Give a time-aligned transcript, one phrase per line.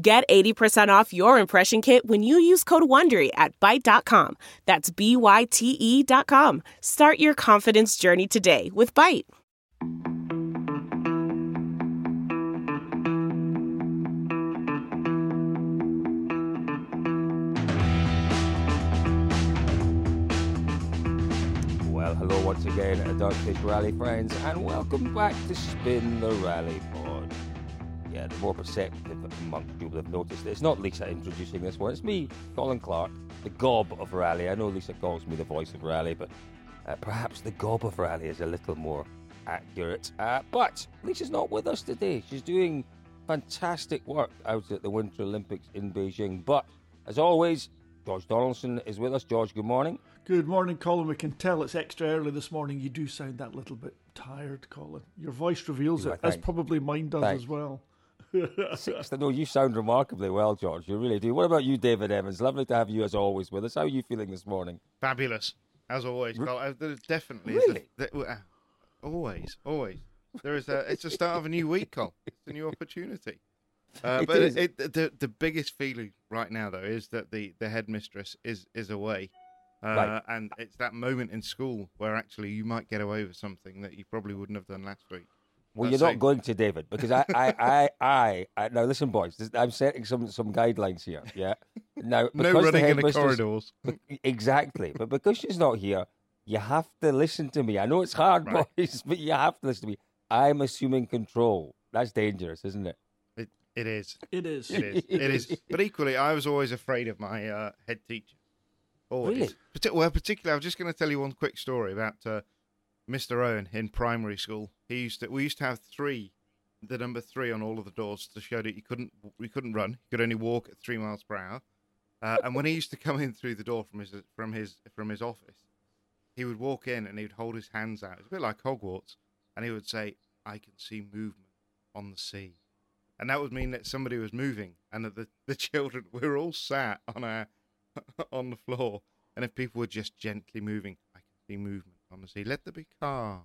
[0.00, 4.36] Get 80% off your impression kit when you use code WONDERY at Byte.com.
[4.64, 6.62] That's B-Y-T-E dot com.
[6.80, 9.24] Start your confidence journey today with Byte.
[21.90, 27.34] Well, hello once again, DirtFish Rally friends, and welcome back to Spin the Rally Pod.
[28.26, 30.50] The more perceptive amongst you will have noticed it.
[30.50, 33.12] it's not Lisa introducing this one, it's me, Colin Clark,
[33.44, 34.48] the gob of Rally.
[34.48, 36.28] I know Lisa calls me the voice of Rally, but
[36.86, 39.04] uh, perhaps the gob of Rally is a little more
[39.46, 40.10] accurate.
[40.18, 42.22] Uh, but Lisa's not with us today.
[42.28, 42.84] She's doing
[43.26, 46.44] fantastic work out at the Winter Olympics in Beijing.
[46.44, 46.64] But
[47.06, 47.68] as always,
[48.06, 49.22] George Donaldson is with us.
[49.24, 49.98] George, good morning.
[50.24, 51.06] Good morning, Colin.
[51.06, 52.80] We can tell it's extra early this morning.
[52.80, 55.02] You do sound that little bit tired, Colin.
[55.18, 57.42] Your voice reveals Yeah, it, as probably mine does Thanks.
[57.42, 57.80] as well.
[58.76, 59.10] Six.
[59.12, 60.86] No, you sound remarkably well, George.
[60.88, 61.34] You really do.
[61.34, 62.40] What about you, David Evans?
[62.40, 63.74] Lovely to have you as always with us.
[63.74, 64.80] How are you feeling this morning?
[65.00, 65.54] Fabulous,
[65.88, 66.38] as always.
[66.38, 66.72] Well, uh,
[67.06, 67.80] definitely Really?
[67.98, 68.06] is.
[68.06, 68.36] A, th- uh,
[69.02, 69.98] always, always.
[70.42, 70.80] There is a.
[70.90, 72.14] It's the start of a new week, Col.
[72.26, 73.38] It's a new opportunity.
[74.04, 74.56] Uh, It but is.
[74.56, 78.90] It, the the biggest feeling right now, though, is that the the headmistress is is
[78.90, 79.30] away,
[79.82, 80.22] uh, Right.
[80.28, 83.94] and it's that moment in school where actually you might get away with something that
[83.96, 85.26] you probably wouldn't have done last week.
[85.78, 86.18] Well, That's you're not it.
[86.18, 89.36] going to, David, because I, I, I, I, I now listen, boys.
[89.36, 91.22] this- I'm setting some some guidelines here.
[91.36, 91.54] Yeah.
[91.96, 93.72] Now, No because running in the corridors.
[94.24, 96.04] Exactly, but because she's not here,
[96.44, 97.78] you have to listen to me.
[97.78, 98.66] I know it's hard, Right.
[98.76, 99.98] boys, but you have to listen to me.
[100.30, 101.74] I'm assuming control.
[101.92, 102.96] That's dangerous, isn't it?
[103.36, 104.18] It it is.
[104.32, 104.70] It is.
[104.70, 105.04] It is.
[105.08, 105.56] It is.
[105.70, 108.34] But equally, I was always afraid of my uh, head teacher.
[109.10, 109.54] Always.
[109.84, 109.96] Really?
[109.96, 112.40] Well, particularly, I was just going to tell you one quick story about uh,
[113.08, 113.42] Mr.
[113.44, 114.70] Owen in primary school.
[114.88, 115.28] He used to.
[115.28, 116.32] We used to have three,
[116.82, 119.12] the number three on all of the doors to show that you couldn't.
[119.38, 119.92] We couldn't run.
[119.92, 121.62] You could only walk at three miles per hour.
[122.20, 124.76] Uh, and when he used to come in through the door from his from his
[124.94, 125.64] from his office,
[126.36, 128.18] he would walk in and he would hold his hands out.
[128.18, 129.16] It's a bit like Hogwarts,
[129.56, 131.52] and he would say, "I can see movement
[131.94, 132.56] on the sea."
[133.20, 136.36] and that would mean that somebody was moving, and that the the children we were
[136.36, 137.48] all sat on our
[138.32, 139.02] on the floor,
[139.34, 142.44] and if people were just gently moving, I can see movement on the sea.
[142.44, 143.42] Let there be calm,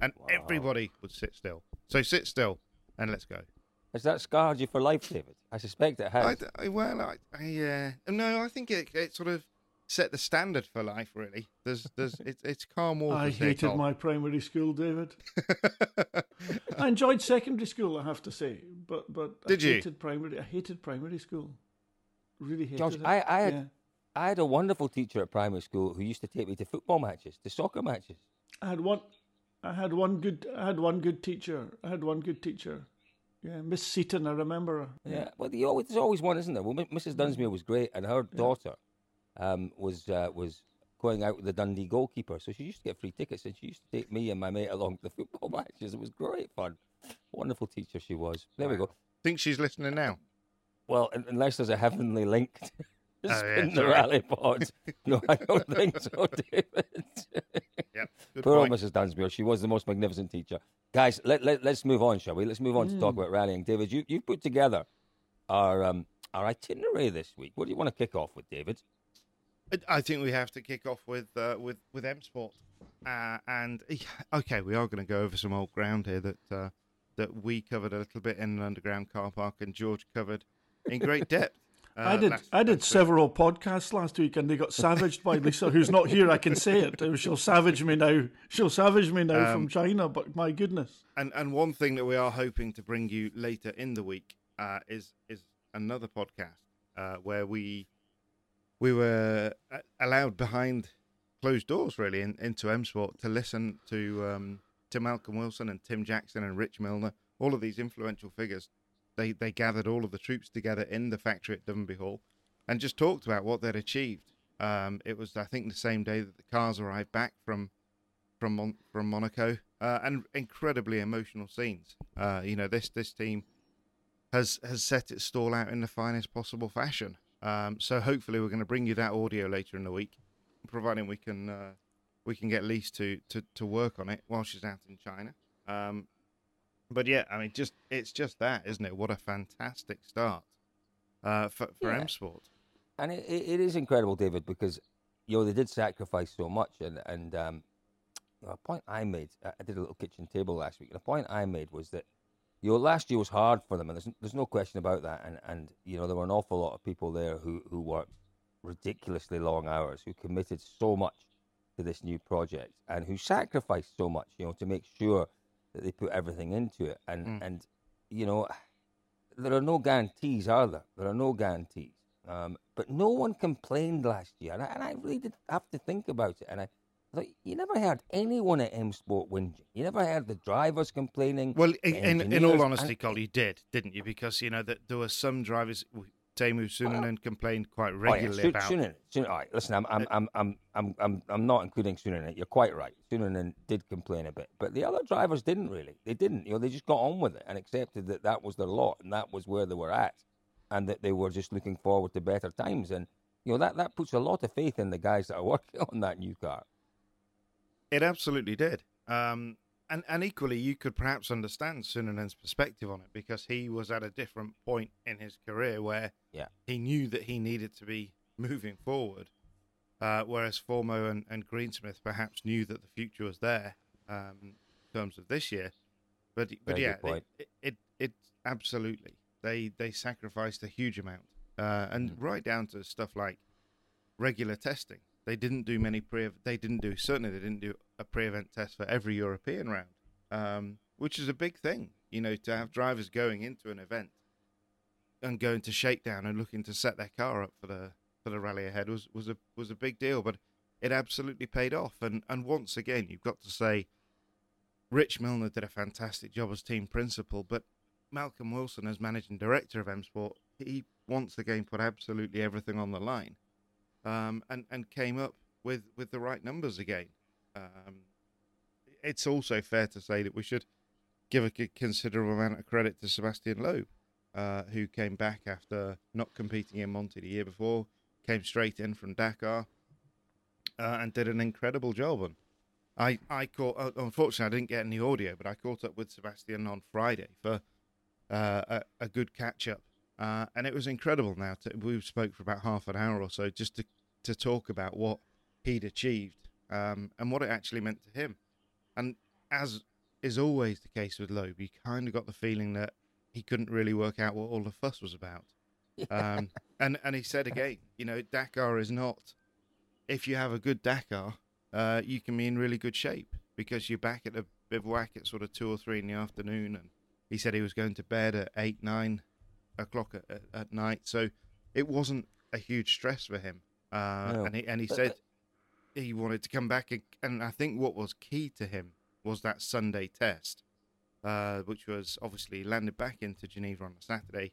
[0.00, 0.26] and Wow.
[0.30, 1.62] everybody would sit still.
[1.88, 2.60] So sit still,
[2.98, 3.40] and let's go.
[3.92, 5.36] Has that scarred you for life, David?
[5.50, 6.26] I suspect it has.
[6.26, 9.44] I, d- I- well, I, I uh, no, I think it, it sort of
[9.86, 11.10] set the standard for life.
[11.14, 13.34] Really, there's there's it's it's calm waters.
[13.40, 13.76] I hated Col.
[13.76, 15.14] my primary school, David.
[16.78, 19.74] I enjoyed secondary school, I have to say, but but Did I you?
[19.74, 20.38] hated primary.
[20.38, 21.50] I hated primary school.
[22.40, 23.02] Really hated George, it.
[23.04, 23.62] I, I, had, yeah.
[24.14, 26.98] I had a wonderful teacher at primary school who used to take me to football
[26.98, 28.16] matches, to soccer matches.
[28.60, 29.00] I had one.
[29.62, 30.46] I had one good.
[30.56, 31.68] I had one good teacher.
[31.82, 32.86] I had one good teacher.
[33.42, 34.26] Yeah, Miss Seaton.
[34.26, 34.88] I remember her.
[35.04, 36.62] Yeah, well, you always, there's always one, isn't there?
[36.62, 37.14] Well, Mrs.
[37.14, 38.74] Dunsmuir was great, and her daughter
[39.36, 40.62] um, was uh, was
[41.00, 43.68] going out with the Dundee goalkeeper, so she used to get free tickets, and she
[43.68, 45.94] used to take me and my mate along to the football matches.
[45.94, 46.76] It was great fun.
[47.32, 48.46] Wonderful teacher she was.
[48.58, 48.90] There we go.
[49.24, 50.18] Think she's listening now.
[50.86, 52.60] Well, unless there's a heavenly link
[53.24, 53.88] to Oh, yeah, the sorry.
[53.90, 54.64] rally pod.
[55.06, 56.84] No, I don't think so, David.
[57.94, 58.08] Yep.
[58.34, 58.80] Good Poor old point.
[58.80, 58.90] Mrs.
[58.90, 59.30] Dunsmuir.
[59.30, 60.58] She was the most magnificent teacher.
[60.92, 62.44] Guys, let, let, let's move on, shall we?
[62.44, 63.00] Let's move on to Hmm.
[63.00, 63.62] talk about rallying.
[63.64, 64.84] David, you, you've put together
[65.48, 67.52] our, um, our itinerary this week.
[67.54, 68.80] What do you want to kick off with, David?
[69.72, 72.52] I- I think we have to kick off with uh, with with M Sport,
[73.06, 73.82] uh, and
[74.32, 76.68] okay, we are going to go over some old ground here that uh,
[77.16, 80.44] that we covered a little bit in an underground car park, and George covered
[80.86, 81.58] in great depth.
[81.96, 82.30] Uh, I did.
[82.30, 82.84] last- I did last week.
[82.84, 86.30] several podcasts last week, and they got savaged by Lisa, who's not here.
[86.30, 87.00] I can say it.
[87.18, 88.28] She'll savage me now.
[88.48, 90.08] She'll savage me now Um, from China.
[90.08, 93.70] But my goodness, And and one thing that we are hoping to bring you later
[93.70, 95.44] in the week uh, is is
[95.74, 96.56] another podcast
[96.96, 97.86] uh, where we
[98.80, 100.90] we were uh, allowed behind
[101.40, 104.60] closed doors, really, in, into M Sport to listen to um,
[104.90, 108.68] to Malcolm Wilson and Tim Jackson and Rich Millener, all of these influential figures.
[109.16, 112.20] They they gathered all of the troops together in the factory at Dovenby Hall,
[112.68, 114.32] and just talked about what they'd achieved.
[114.60, 117.70] Um, it was, I think, the same day that the cars arrived back from
[118.38, 121.96] from Mon- from Monaco, uh, and incredibly emotional scenes.
[122.16, 123.44] Uh, you know, this this team
[124.32, 127.16] has has set its stall out in the finest possible fashion.
[127.42, 130.12] Um, so hopefully we're going to bring you that audio later in the week,
[130.68, 131.72] providing we can uh,
[132.24, 135.34] we can get Lise to, to to work on it while she's out in China.
[135.66, 136.06] Um,
[136.92, 138.96] but yeah, I mean, just it's just that, isn't it?
[138.96, 140.42] What a fantastic start
[141.24, 142.00] uh, for for Yeah.
[142.00, 142.48] M Sport.
[142.98, 144.78] And it, it, is incredible, David, because
[145.26, 147.62] you know they did sacrifice so much, and and um,
[148.46, 151.00] a point I made, I I did a little kitchen table last week, and a
[151.00, 152.04] point I made was that
[152.60, 155.22] you know last year was hard for them, and there's there's no question about that,
[155.24, 158.12] and and you know there were an awful lot of people there who who worked
[158.62, 161.26] ridiculously long hours, who committed so much
[161.76, 165.28] to this new project, and who sacrificed so much, you know, to make sure
[165.74, 167.38] that they put everything into it, and Mm.
[167.46, 167.66] and
[168.10, 168.46] you know
[169.36, 170.84] there are no guarantees, are there?
[170.96, 171.94] There are no guarantees.
[172.28, 175.78] Um, but no one complained last year, and I, and I really did have to
[175.78, 176.46] think about it.
[176.48, 176.68] And I
[177.14, 179.64] thought you never heard anyone at M Sport whinging.
[179.74, 181.54] You never heard the drivers complaining.
[181.56, 184.04] Well, in, in all and- honesty, Col, you did, didn't you?
[184.04, 185.84] Because you know that there were some drivers.
[186.36, 188.62] Teemu Suninen complained quite Oh, yeah, regularly Su- about.
[188.62, 188.94] Suninen.
[189.10, 192.34] Sun- all right, listen, I'm, I'm, I'm, I'm, I'm, I'm, I'm not including Suninen.
[192.36, 192.94] You're quite right.
[193.10, 195.98] Suninen did complain a bit, but the other drivers didn't really.
[196.06, 196.46] They didn't.
[196.46, 198.96] You know, they just got on with it and accepted that that was their lot
[199.02, 200.14] and that was where they were at,
[200.70, 202.90] and that they were just looking forward to better times.
[202.90, 203.06] And
[203.44, 205.80] you know that that puts a lot of faith in the guys that are working
[205.92, 206.62] on that new car.
[207.90, 208.82] It absolutely did.
[209.06, 209.58] Um,
[209.92, 214.02] and, and equally, you could perhaps understand Suninen's perspective on it because he was at
[214.02, 216.48] a different point in his career where Yeah.
[216.66, 219.28] he knew that he needed to be moving forward.
[220.00, 223.76] Uh, whereas Fourmaux and, and Greensmith perhaps knew that the future was there
[224.08, 224.54] um, in
[224.92, 225.70] terms of this year.
[226.34, 228.12] But but Very yeah, it, it, it, it
[228.44, 231.26] absolutely they they sacrificed a huge amount,
[231.58, 232.16] uh, and Mm.
[232.18, 233.38] right down to stuff like
[234.18, 235.00] regular testing.
[235.24, 236.30] They didn't do many pre.
[236.42, 237.30] They didn't do certainly.
[237.30, 239.88] They didn't do a pre-event test for every European round,
[240.30, 241.90] um, which is a big thing.
[242.10, 244.10] You know, to have drivers going into an event
[245.22, 248.40] and going to shakedown and looking to set their car up for the for the
[248.40, 250.20] rally ahead was was a was a big deal.
[250.22, 250.36] But
[250.82, 251.94] it absolutely paid off.
[252.02, 253.86] And and once again, you've got to say,
[254.90, 257.62] Rich Millener did a fantastic job as team principal, but
[258.10, 262.90] Malcolm Wilson, as managing director of M Sport, he once again put absolutely everything on
[262.90, 263.36] the line,
[264.04, 267.06] um, and and came up with with the right numbers again.
[267.54, 268.02] Um,
[269.02, 270.66] it's also fair to say that we should
[271.30, 273.86] give a considerable amount of credit to Sebastian Loeb,
[274.34, 277.86] uh, who came back after not competing in Monte the year before,
[278.26, 279.66] came straight in from Dakar,
[280.78, 282.22] uh, and did an incredible job.
[282.22, 282.36] And
[282.96, 286.10] I, I caught, uh, unfortunately, I didn't get any audio, but I caught up with
[286.10, 287.60] Sebastian on Friday for
[288.30, 289.82] uh, a, a good catch up.
[290.18, 291.56] Uh, and it was incredible now.
[291.62, 293.84] To, we spoke for about half an hour or so just to,
[294.24, 295.18] to talk about what
[295.64, 296.41] he'd achieved
[296.72, 298.36] um, and what it actually meant to him.
[298.96, 299.16] And
[299.50, 299.82] as
[300.22, 302.94] is always the case with Loeb, you kind of got the feeling that
[303.32, 305.44] he couldn't really work out what all the fuss was about.
[306.10, 306.48] Um,
[306.80, 309.34] and and he said again, you know, Dakar is not.
[310.08, 311.34] If you have a good Dakar,
[311.72, 315.26] uh, you can be in really good shape because you're back at the bivouac at
[315.26, 316.74] sort of two or three in the afternoon.
[316.76, 316.90] And
[317.30, 319.22] he said he was going to bed at eight, nine
[319.78, 321.30] o'clock at, at, at night, so
[321.74, 323.62] it wasn't a huge stress for him.
[323.90, 324.44] Uh, No.
[324.46, 325.14] And he and he But- said
[325.94, 328.92] he wanted to come back, and, and I think what was key to him
[329.24, 330.62] was that Sunday test,
[331.24, 334.52] uh, which was obviously landed back into Geneva on a Saturday,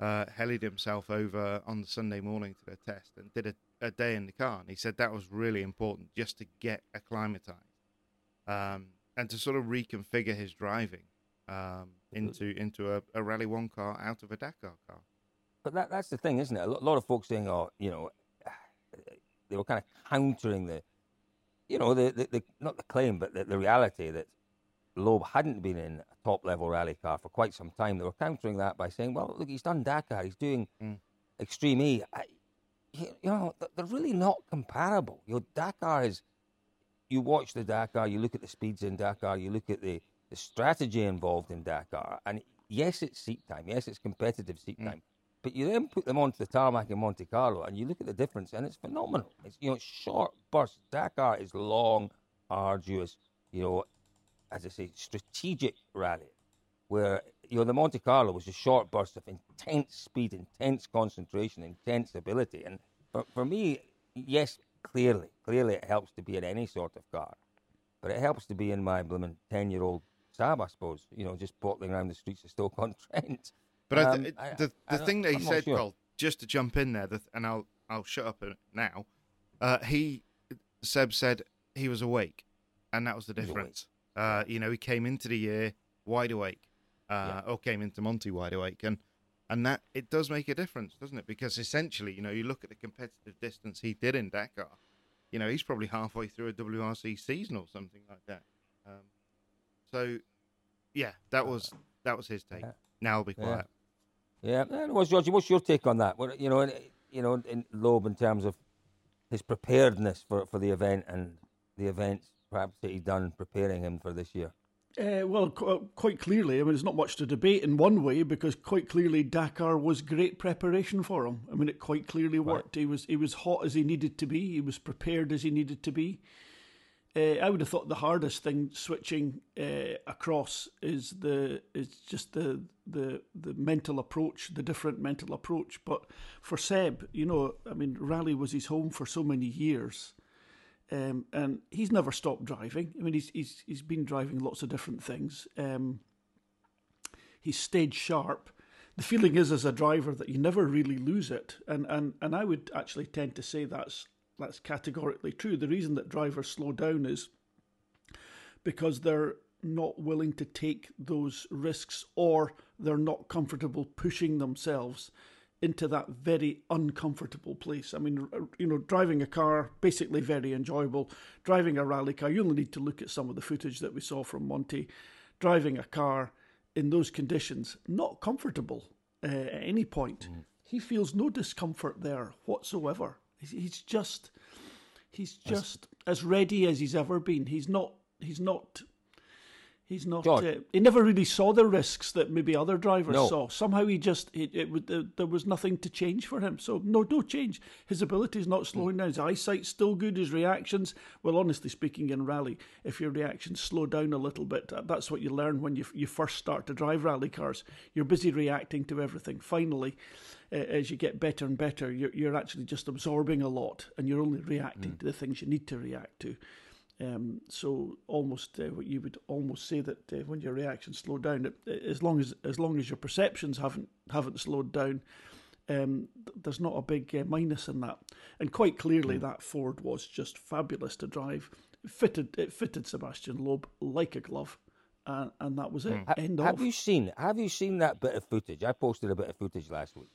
[0.00, 3.90] uh, hellied himself over on the Sunday morning to the test, and did a, a
[3.90, 4.60] day in the car.
[4.60, 7.58] And he said that was really important just to get acclimatized
[8.46, 11.04] um, and to sort of reconfigure his driving
[11.48, 15.00] um, into into a, a Rally One car out of a Dakar car.
[15.62, 16.60] But that, that's the thing, isn't it?
[16.60, 18.10] A lo- lot of folks saying, oh, you know,
[19.48, 20.82] they were kind of countering the,
[21.68, 24.26] you know, the, the, the not the claim, but the, the reality that
[24.96, 27.98] Loeb hadn't been in a top level rally car for quite some time.
[27.98, 30.98] They were countering that by saying, well, look, he's done Dakar, he's doing Mm.
[31.40, 32.02] Extreme E.
[32.12, 32.22] I,
[32.92, 35.20] you know, they're really not comparable.
[35.26, 36.22] You know, Dakar is,
[37.08, 40.00] you watch the Dakar, you look at the speeds in Dakar, you look at the,
[40.30, 44.90] the strategy involved in Dakar, and yes, it's seat time, yes, it's competitive seat Mm.
[44.90, 45.02] time,
[45.44, 48.06] but you then put them onto the tarmac in Monte Carlo, and you look at
[48.06, 49.30] the difference, and it's phenomenal.
[49.44, 50.78] It's you know short bursts.
[50.90, 52.10] Dakar is long,
[52.50, 53.18] arduous,
[53.52, 53.84] you know,
[54.50, 56.32] as I say, strategic rally,
[56.88, 61.62] where you know the Monte Carlo was a short burst of intense speed, intense concentration,
[61.62, 62.78] intense ability, and
[63.12, 63.80] for, for me,
[64.14, 67.34] yes, clearly, clearly it helps to be in any sort of car,
[68.00, 70.00] but it helps to be in my blooming ten-year-old
[70.38, 71.06] Saab, I suppose.
[71.14, 73.52] You know, just bottling around the streets of Stoke on Trent.
[73.88, 75.76] But I Um, th- I- the I the don't- thing that he I'm said, sure.
[75.76, 79.06] Cole, just to jump in there, the, and I'll I'll shut up now.
[79.60, 80.22] Uh, he
[80.82, 81.42] Seb said
[81.74, 82.44] he was awake,
[82.92, 83.56] and that was the He was awake.
[83.56, 83.86] difference.
[84.16, 85.74] Uh, you know, he came into the year
[86.04, 86.68] wide awake,
[87.08, 88.98] uh, or came into Monty wide awake, and
[89.50, 91.26] and that it does make a difference, doesn't it?
[91.26, 94.78] Because essentially, you know, you look at the competitive distance he did in Dakar.
[95.30, 98.42] You know, he's probably halfway through a WRC season or something like that.
[98.86, 99.02] Um,
[99.90, 100.18] so,
[100.94, 101.74] yeah, that was
[102.04, 102.60] that was his take.
[102.62, 102.72] Yeah.
[103.00, 103.66] Now I'll be quiet.
[104.44, 105.30] Yeah, and what's Georgie?
[105.30, 106.18] What's your take on that?
[106.18, 106.72] What you know, in,
[107.10, 108.54] you know, in Loeb in terms of
[109.30, 111.38] his preparedness for, for the event and
[111.78, 114.52] the events perhaps that he's done preparing him for this year.
[115.00, 118.22] Uh, well, qu- quite clearly, I mean, there's not much to debate in one way
[118.22, 121.40] because quite clearly Dakar was great preparation for him.
[121.50, 122.76] I mean, it quite clearly worked.
[122.76, 124.52] He was he was hot as he needed to be.
[124.52, 126.20] He was prepared as he needed to be.
[127.16, 132.32] Uh, I would have thought the hardest thing switching uh, across is the is just
[132.32, 135.80] the the the mental approach, the different mental approach.
[135.84, 136.06] But
[136.42, 140.12] for Seb, you know, I mean, rally was his home for so many years,
[140.90, 142.92] um, and he's never stopped driving.
[142.98, 145.46] I mean, he's he's he's been driving lots of different things.
[145.56, 146.00] Um,
[147.40, 148.50] he's stayed sharp.
[148.96, 152.34] The feeling is, as a driver, that you never really lose it, and and and
[152.34, 155.56] I would actually tend to say that's that's categorically true.
[155.56, 157.28] The reason that drivers slow down is
[158.64, 165.10] because they're not willing to take those risks or they're not comfortable pushing themselves
[165.62, 167.94] into that very uncomfortable place.
[167.94, 171.10] I mean, you know, driving a car, basically very enjoyable.
[171.42, 173.94] Driving a rally car, you only need to look at some of the footage that
[173.94, 174.88] we saw from Monty.
[175.40, 176.32] Driving a car
[176.76, 178.90] in those conditions, not comfortable
[179.22, 180.28] uh, at any point.
[180.64, 183.18] He feels no discomfort there whatsoever.
[183.50, 184.30] He's, just,
[185.10, 187.46] he's just as ready as he's ever been.
[187.46, 188.82] He's not, he's not
[189.86, 190.26] He's not.
[190.26, 193.28] Uh, he never really saw the risks that maybe other drivers No.
[193.28, 193.48] saw.
[193.48, 196.58] Somehow he just it, it uh, there was nothing to change for him.
[196.58, 197.60] So no no change.
[197.86, 199.08] His ability is not slowing down.
[199.08, 200.16] His eyesight's still good.
[200.16, 200.94] His reactions.
[201.22, 205.20] Well, honestly speaking, in rally, if your reactions slow down a little bit, that's what
[205.20, 207.62] you learn when you you first start to drive rally cars.
[207.92, 209.38] You're busy reacting to everything.
[209.38, 209.98] Finally,
[210.50, 214.08] uh, as you get better and better, you're you're actually just absorbing a lot, and
[214.08, 216.36] you're only reacting to the things you need to react to.
[217.00, 221.18] Um, so almost uh, what you would almost say that uh, when your reactions slow
[221.18, 225.02] down, it, as long as as long as your perceptions haven't haven't slowed down,
[225.68, 227.98] um, th- there's not a big uh, minus in that.
[228.38, 231.50] And quite clearly, that Ford was just fabulous to drive.
[231.82, 234.56] It fitted it fitted Sebastian Loeb like a glove,
[235.04, 235.98] and, and that was it.
[236.06, 236.60] Ha- End have of.
[236.60, 237.12] you seen?
[237.16, 238.62] Have you seen that bit of footage?
[238.62, 240.12] I posted a bit of footage last week,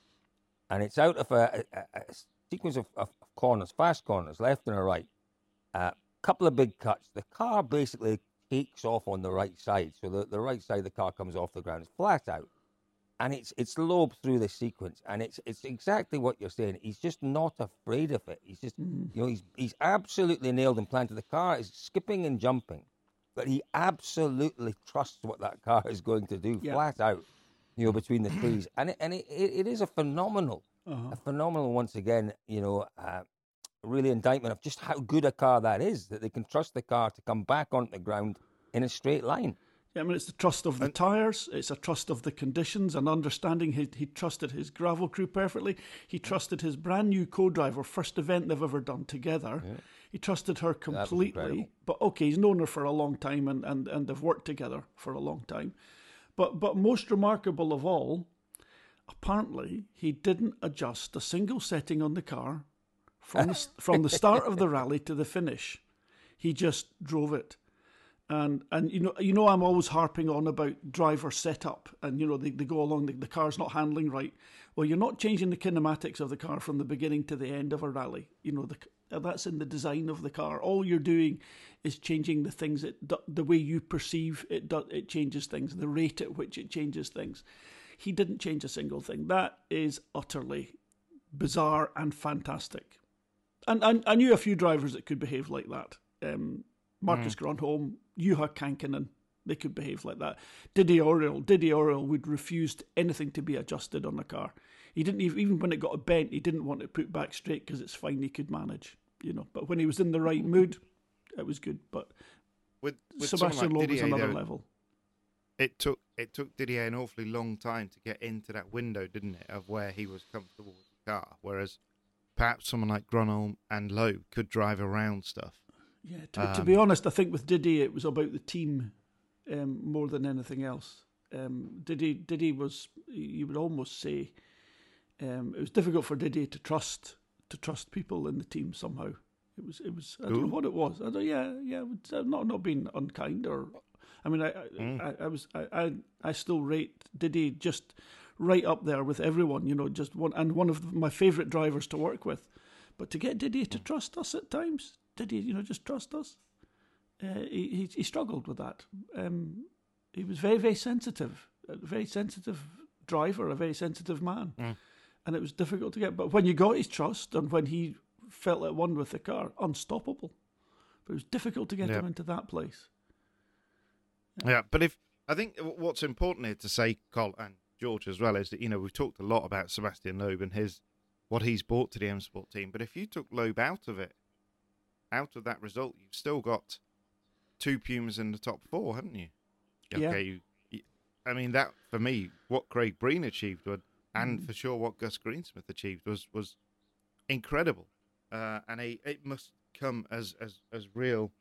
[0.69, 2.13] and it's out of a, a, a a
[2.50, 5.05] sequence of, of corners, fast corners, left and a right.
[6.22, 7.10] Couple of big cuts.
[7.14, 8.20] The car basically
[8.52, 11.36] takes off on the right side, so the, the right side of the car comes
[11.36, 12.50] off the ground, it's flat out,
[13.20, 16.80] and it's it's Loeb through the sequence, and it's it's exactly what you're saying.
[16.82, 18.40] He's just not afraid of it.
[18.44, 18.76] He's just
[19.14, 21.16] you know he's he's absolutely nailed and planted.
[21.16, 22.86] The car is skipping and jumping,
[23.36, 26.74] but he absolutely trusts what that car is going to do, Yeah.
[26.74, 27.24] flat out.
[27.78, 30.64] You know, between the trees, and it, and it, it, it is a phenomenal,
[31.14, 32.34] a phenomenal once again.
[32.48, 33.22] You know, uh,
[33.83, 36.07] really indictment of just how good a car that is.
[36.07, 38.38] That they can trust the car to come back onto the ground
[38.74, 39.55] in a straight line.
[39.95, 42.93] Yeah, I mean, it's the trust of the tyres, it's a trust of the conditions
[42.93, 43.74] and understanding.
[43.74, 45.77] He, he trusted his gravel crew perfectly.
[46.07, 49.63] He trusted his brand new co driver, first event they've ever done together.
[49.65, 49.74] Yeah.
[50.12, 51.27] He trusted her completely.
[51.27, 51.69] incredible.
[51.86, 54.83] But okay, he's known her for a long time and, and, and they've worked together
[54.95, 55.74] for a long time.
[56.36, 58.27] But, but most remarkable of all,
[59.07, 62.63] apparently, he didn't adjust a single setting on the car
[63.29, 65.83] from the, from the start of the rally to the finish.
[66.36, 67.57] He just drove it.
[68.27, 72.27] And and you know you know I'm always harping on about driver setup and you
[72.27, 74.33] know they, they go along the, the car's not handling right.
[74.75, 77.74] Well you're not changing the kinematics of the car from the beginning to the end
[77.74, 78.29] of a rally.
[78.43, 78.77] You know the,
[79.12, 80.62] uh, that's in the design of the car.
[80.62, 81.39] All you're doing
[81.83, 82.95] is changing the things that
[83.27, 87.43] the way you perceive it it changes things the rate at which it changes things.
[87.98, 89.27] He didn't change a single thing.
[89.27, 90.75] That is utterly
[91.31, 93.00] bizarre and fantastic
[93.68, 95.98] and, and I knew a few drivers that could behave like that.
[96.22, 96.63] Um,
[97.01, 99.08] Marcus Gronholm, Juha Kankkunen,
[99.46, 100.38] they could behave like that.
[100.74, 104.54] Didi Auriol, Didi Auriol would refuse anything to be adjusted on the car.
[104.94, 107.34] He didn't even, even when it got a bent, he didn't want it put back
[107.34, 108.22] straight because it's fine.
[108.22, 109.48] He could manage, you know.
[109.54, 110.78] But when he was in the right mood,
[111.38, 111.80] it was good.
[111.92, 112.10] But
[112.82, 114.63] With, with Sebastian someone Loeb like is another though, level.
[115.58, 119.36] it took it took Didier an awfully long time to get into that window, didn't
[119.36, 121.38] it, of where he was comfortable with the car.
[121.42, 121.80] Whereas
[122.39, 125.60] perhaps someone like Gronholm and Loeb could drive around stuff.
[126.03, 128.93] Yeah, to, to be honest, I think with Diddy it was about the team
[129.51, 131.03] um, more than anything else.
[131.36, 134.31] Um, Diddy, Diddy was you would almost say
[135.22, 137.17] um, it was difficult for Diddy to trust
[137.50, 139.10] to trust people in the team somehow.
[139.58, 141.01] It was it was I don't know what it was.
[141.01, 141.84] I don't, yeah, yeah,
[142.24, 143.67] not not being unkind or
[144.24, 145.01] I mean, I mm.
[145.01, 145.93] I, I, was I, I
[146.24, 147.93] I still rate Didier just
[148.39, 149.67] right up there with everyone.
[149.67, 152.41] You know, just one and one of my favourite drivers to work with.
[152.98, 156.38] But to get Didier to trust us at times, Didier, you know, just trust us.
[157.22, 158.86] Uh, he, he, he struggled with that.
[159.15, 159.65] Um,
[160.13, 162.60] he was very very sensitive, a very sensitive
[163.05, 164.75] driver, a very sensitive man, mm.
[165.25, 166.15] and it was difficult to get.
[166.15, 167.96] But when you got his trust and when he
[168.29, 170.31] felt at one with the car, unstoppable.
[171.05, 172.88] But it was difficult to get him into that place.
[174.43, 174.51] Yeah.
[174.51, 178.36] yeah, but if I think what's important here to say, Col and George as well,
[178.36, 180.81] is that you know we've talked a lot about Sebastian Loeb and his
[181.27, 182.71] what he's brought to the M Sport team.
[182.71, 184.13] But if you took Loeb out of it,
[185.12, 186.79] out of that result, you've still got
[187.59, 189.27] two Pumas in the top four, haven't you?
[189.93, 190.17] Okay, yeah.
[190.17, 190.39] You,
[190.71, 190.81] you,
[191.25, 193.81] I mean that for me, what Craig Breen achieved, would,
[194.13, 194.48] and mm.
[194.48, 196.55] for sure what Gus Greensmith achieved was was
[197.27, 197.88] incredible
[198.31, 201.31] uh, and a, it must come as, as as real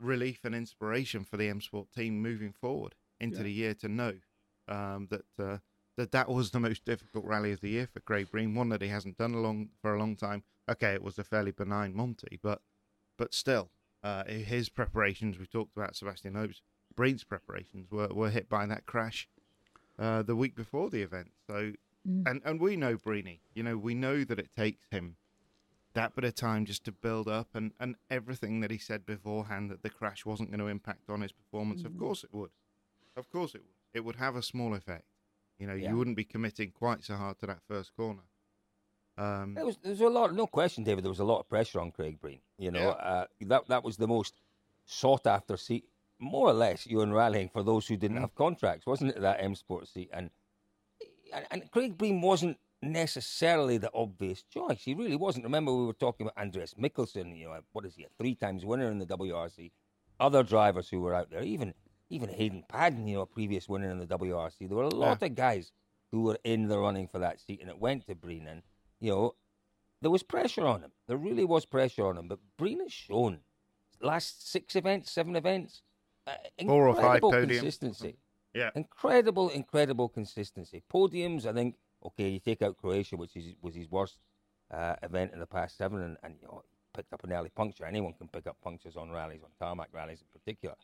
[0.00, 3.42] relief and inspiration for the M Sport team moving forward into yeah.
[3.42, 4.14] the year to know
[4.68, 5.58] um, that uh,
[5.96, 8.82] that that was the most difficult rally of the year for Craig Breen, one that
[8.82, 10.42] he hasn't done a long for a long time.
[10.68, 12.60] Okay, it was a fairly benign Monty, but
[13.16, 13.70] but still,
[14.02, 15.38] uh, his preparations.
[15.38, 16.62] We talked about Sebastian Loeb's
[16.94, 19.28] Breen's preparations were, were hit by that crash
[19.98, 21.32] uh, the week before the event.
[21.46, 21.72] So,
[22.08, 22.22] mm.
[22.26, 23.40] and and we know Breeny.
[23.54, 25.16] You know, we know that it takes him
[25.96, 29.70] that bit of time just to build up and, and everything that he said beforehand
[29.70, 31.80] that the crash wasn't going to impact on his performance.
[31.82, 31.94] Mm-hmm.
[31.94, 32.50] Of course it would.
[33.16, 33.74] Of course it would.
[33.94, 35.04] It would have a small effect.
[35.58, 35.90] You know, yeah.
[35.90, 38.22] you wouldn't be committing quite so hard to that first corner.
[39.18, 41.04] Um, there was there was a lot, no question, David.
[41.04, 42.40] There was a lot of pressure on Craig Breen.
[42.58, 42.88] You know, yeah.
[42.88, 44.42] uh, that that was the most
[44.84, 45.84] sought after seat,
[46.18, 46.86] more or less.
[46.86, 48.20] You and rallying for those who didn't mm.
[48.20, 49.20] have contracts, wasn't it?
[49.22, 50.28] That M Sport seat, and
[51.32, 54.82] and, and Craig Breen wasn't necessarily the obvious choice.
[54.82, 55.44] He really wasn't.
[55.44, 58.66] Remember, we were talking about Andreas Mikkelsen, you know, what is he, a three times
[58.66, 59.70] winner in the WRC.
[60.20, 61.74] Other drivers who were out there, even
[62.08, 64.68] even Hayden Paddon, you know, a previous winner in the WRC.
[64.68, 65.26] There were a lot yeah.
[65.26, 65.72] of guys
[66.12, 68.46] who were in the running for that seat, and it went to Breen.
[68.46, 68.62] And,
[69.00, 69.34] you know,
[70.02, 70.92] there was pressure on him.
[71.08, 72.28] There really was pressure on him.
[72.28, 73.40] But Breen has shown
[74.00, 75.82] last six events, seven events,
[76.26, 77.48] uh, four or five podiums.
[77.48, 78.16] consistency.
[78.54, 80.82] Yeah, incredible, incredible consistency.
[80.90, 84.18] Podiums, I think okay, you take out Croatia, which is, was his worst
[84.70, 86.62] uh, event in the past seven, and, and you know,
[86.94, 87.84] picked up an early puncture.
[87.84, 90.74] Anyone can pick up punctures on rallies, on tarmac rallies in particular.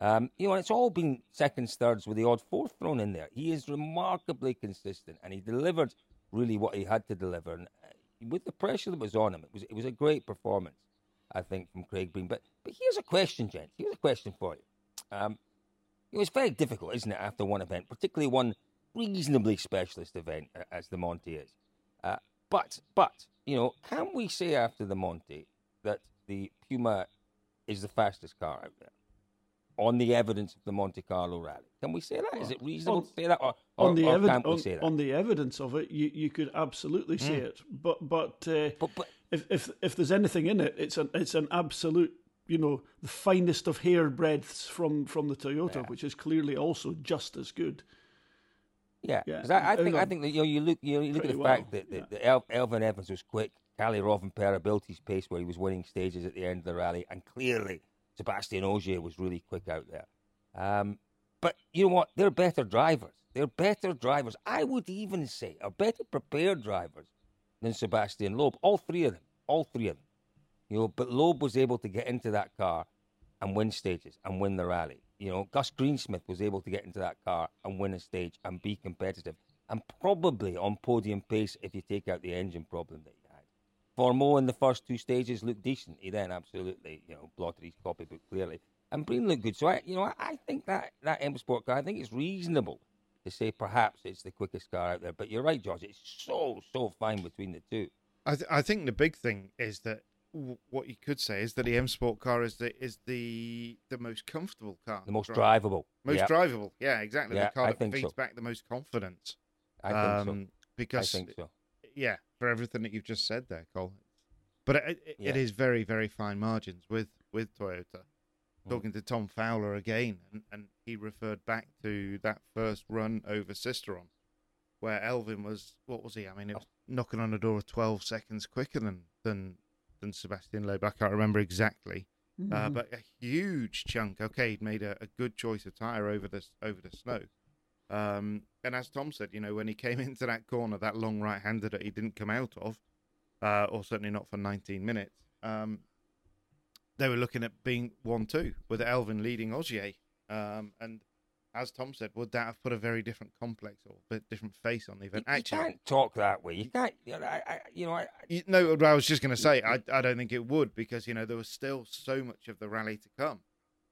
[0.00, 3.28] Um, you know, it's all been seconds, thirds with the odd fourth thrown in there.
[3.32, 5.94] He is remarkably consistent, and he delivered
[6.30, 7.52] really what he had to deliver.
[7.54, 7.88] And uh,
[8.28, 10.76] with the pressure that was on him, it was it was a great performance,
[11.32, 12.28] I think, from Craig Breen.
[12.28, 13.74] But but here's a question, gents.
[13.76, 14.62] Here's a question for you.
[15.10, 15.38] Um,
[16.12, 18.54] it was very difficult, isn't it, after one event, particularly one
[18.94, 21.50] reasonably specialist event as the Monty is.
[22.02, 22.16] Uh,
[22.50, 25.46] but, but, you know, can we say after the Monty
[25.84, 27.06] that the Puma
[27.66, 28.90] is the fastest car out there?
[29.78, 32.40] On the evidence of the Monte Carlo rally, can we say that?
[32.40, 34.82] Is it reasonable on, to say that, or, on the or evi- on, that?
[34.82, 37.44] on, the evidence of it, you, you could absolutely say mm.
[37.44, 37.60] it.
[37.70, 41.34] But but, uh, but but if if if there's anything in it, it's an it's
[41.34, 42.12] an absolute
[42.48, 45.82] you know the finest of hair breadths from from the Toyota, yeah.
[45.82, 47.84] which is clearly also just as good.
[49.02, 49.44] Yeah, yeah.
[49.48, 51.30] I, I, think I think that you know you look you, know, you look at
[51.30, 52.40] the well, fact that, that, yeah.
[52.40, 56.24] that Elfyn Evans was quick, Kalle Rovanperä built his pace where he was winning stages
[56.24, 57.80] at the end of the rally, and clearly
[58.18, 60.06] Sebastian Ogier was really quick out there.
[60.54, 60.98] Um,
[61.40, 62.08] but you know what?
[62.16, 63.14] They're better drivers.
[63.32, 64.34] They're better drivers.
[64.44, 67.06] I would even say are better prepared drivers
[67.62, 68.56] than Sebastian Loeb.
[68.60, 69.22] All three of them.
[69.46, 70.04] All three of them.
[70.68, 72.86] You know, but Loeb was able to get into that car
[73.40, 75.00] and win stages and win the rally.
[75.20, 78.34] You know, Gus Greensmith was able to get into that car and win a stage
[78.44, 79.36] and be competitive,
[79.68, 83.14] and probably on podium pace if you take out the engine problem that
[83.98, 85.96] Fourmaux in the first two stages looked decent.
[86.00, 88.60] He then absolutely, you know, blotted his copybook clearly,
[88.92, 89.56] and Breen looked good.
[89.56, 92.80] So I, you know, I think that that M Sport car, I think it's reasonable
[93.24, 95.12] to say perhaps it's the quickest car out there.
[95.12, 95.82] But you're right, George.
[95.82, 97.88] It's so so fine between the two.
[98.24, 100.02] I th- I think the big thing is that
[100.70, 103.98] what you could say is that the M Sport car is the is the the
[103.98, 106.28] most comfortable car, the most drivable, most yep.
[106.28, 106.70] drivable.
[106.78, 107.36] Yeah, exactly.
[107.36, 108.14] Yeah, the car that feeds so.
[108.16, 109.36] back the most confidence.
[109.82, 110.66] I think um, so.
[110.76, 111.50] Because I think so.
[111.98, 113.92] Yeah, for everything that you've just said there, Cole.
[114.64, 115.30] But it, it, yeah.
[115.30, 118.04] it is very very fine margins with with Toyota.
[118.66, 118.70] Mm.
[118.70, 123.52] Talking to Tom Fowler again, and, and he referred back to that first run over
[123.52, 124.08] Sisteron,
[124.78, 126.28] where Elfyn was what was he?
[126.28, 126.74] I mean, it was oh.
[126.86, 129.56] knocking on the door of twelve seconds quicker than than
[130.00, 130.84] than Sebastian Loeb.
[130.84, 132.06] I can't remember exactly,
[132.38, 132.52] uh, mm-hmm.
[132.52, 134.20] uh, but a huge chunk.
[134.20, 137.22] Okay, he'd made a, a, good choice of tire over the over the snow.
[137.90, 141.20] Um, and as Tom said, you know, when he came into that corner, that long
[141.20, 142.78] right-hander that he didn't come out of,
[143.42, 145.80] uh, or certainly not for 19 minutes, um,
[146.98, 149.92] they were looking at being one-two with Elfyn leading Ogier
[150.28, 151.00] Um, and
[151.54, 154.54] as Tom said, would that have put a very different complex or a bit different
[154.62, 155.24] face on the event?
[155.28, 156.54] You, you can't talk that way.
[156.54, 156.94] You can't.
[157.04, 159.62] You know, I, I, you know, I, You, no, I was just going to say,
[159.62, 162.58] I, I don't think it would because you know there was still so much of
[162.58, 163.40] the rally to come.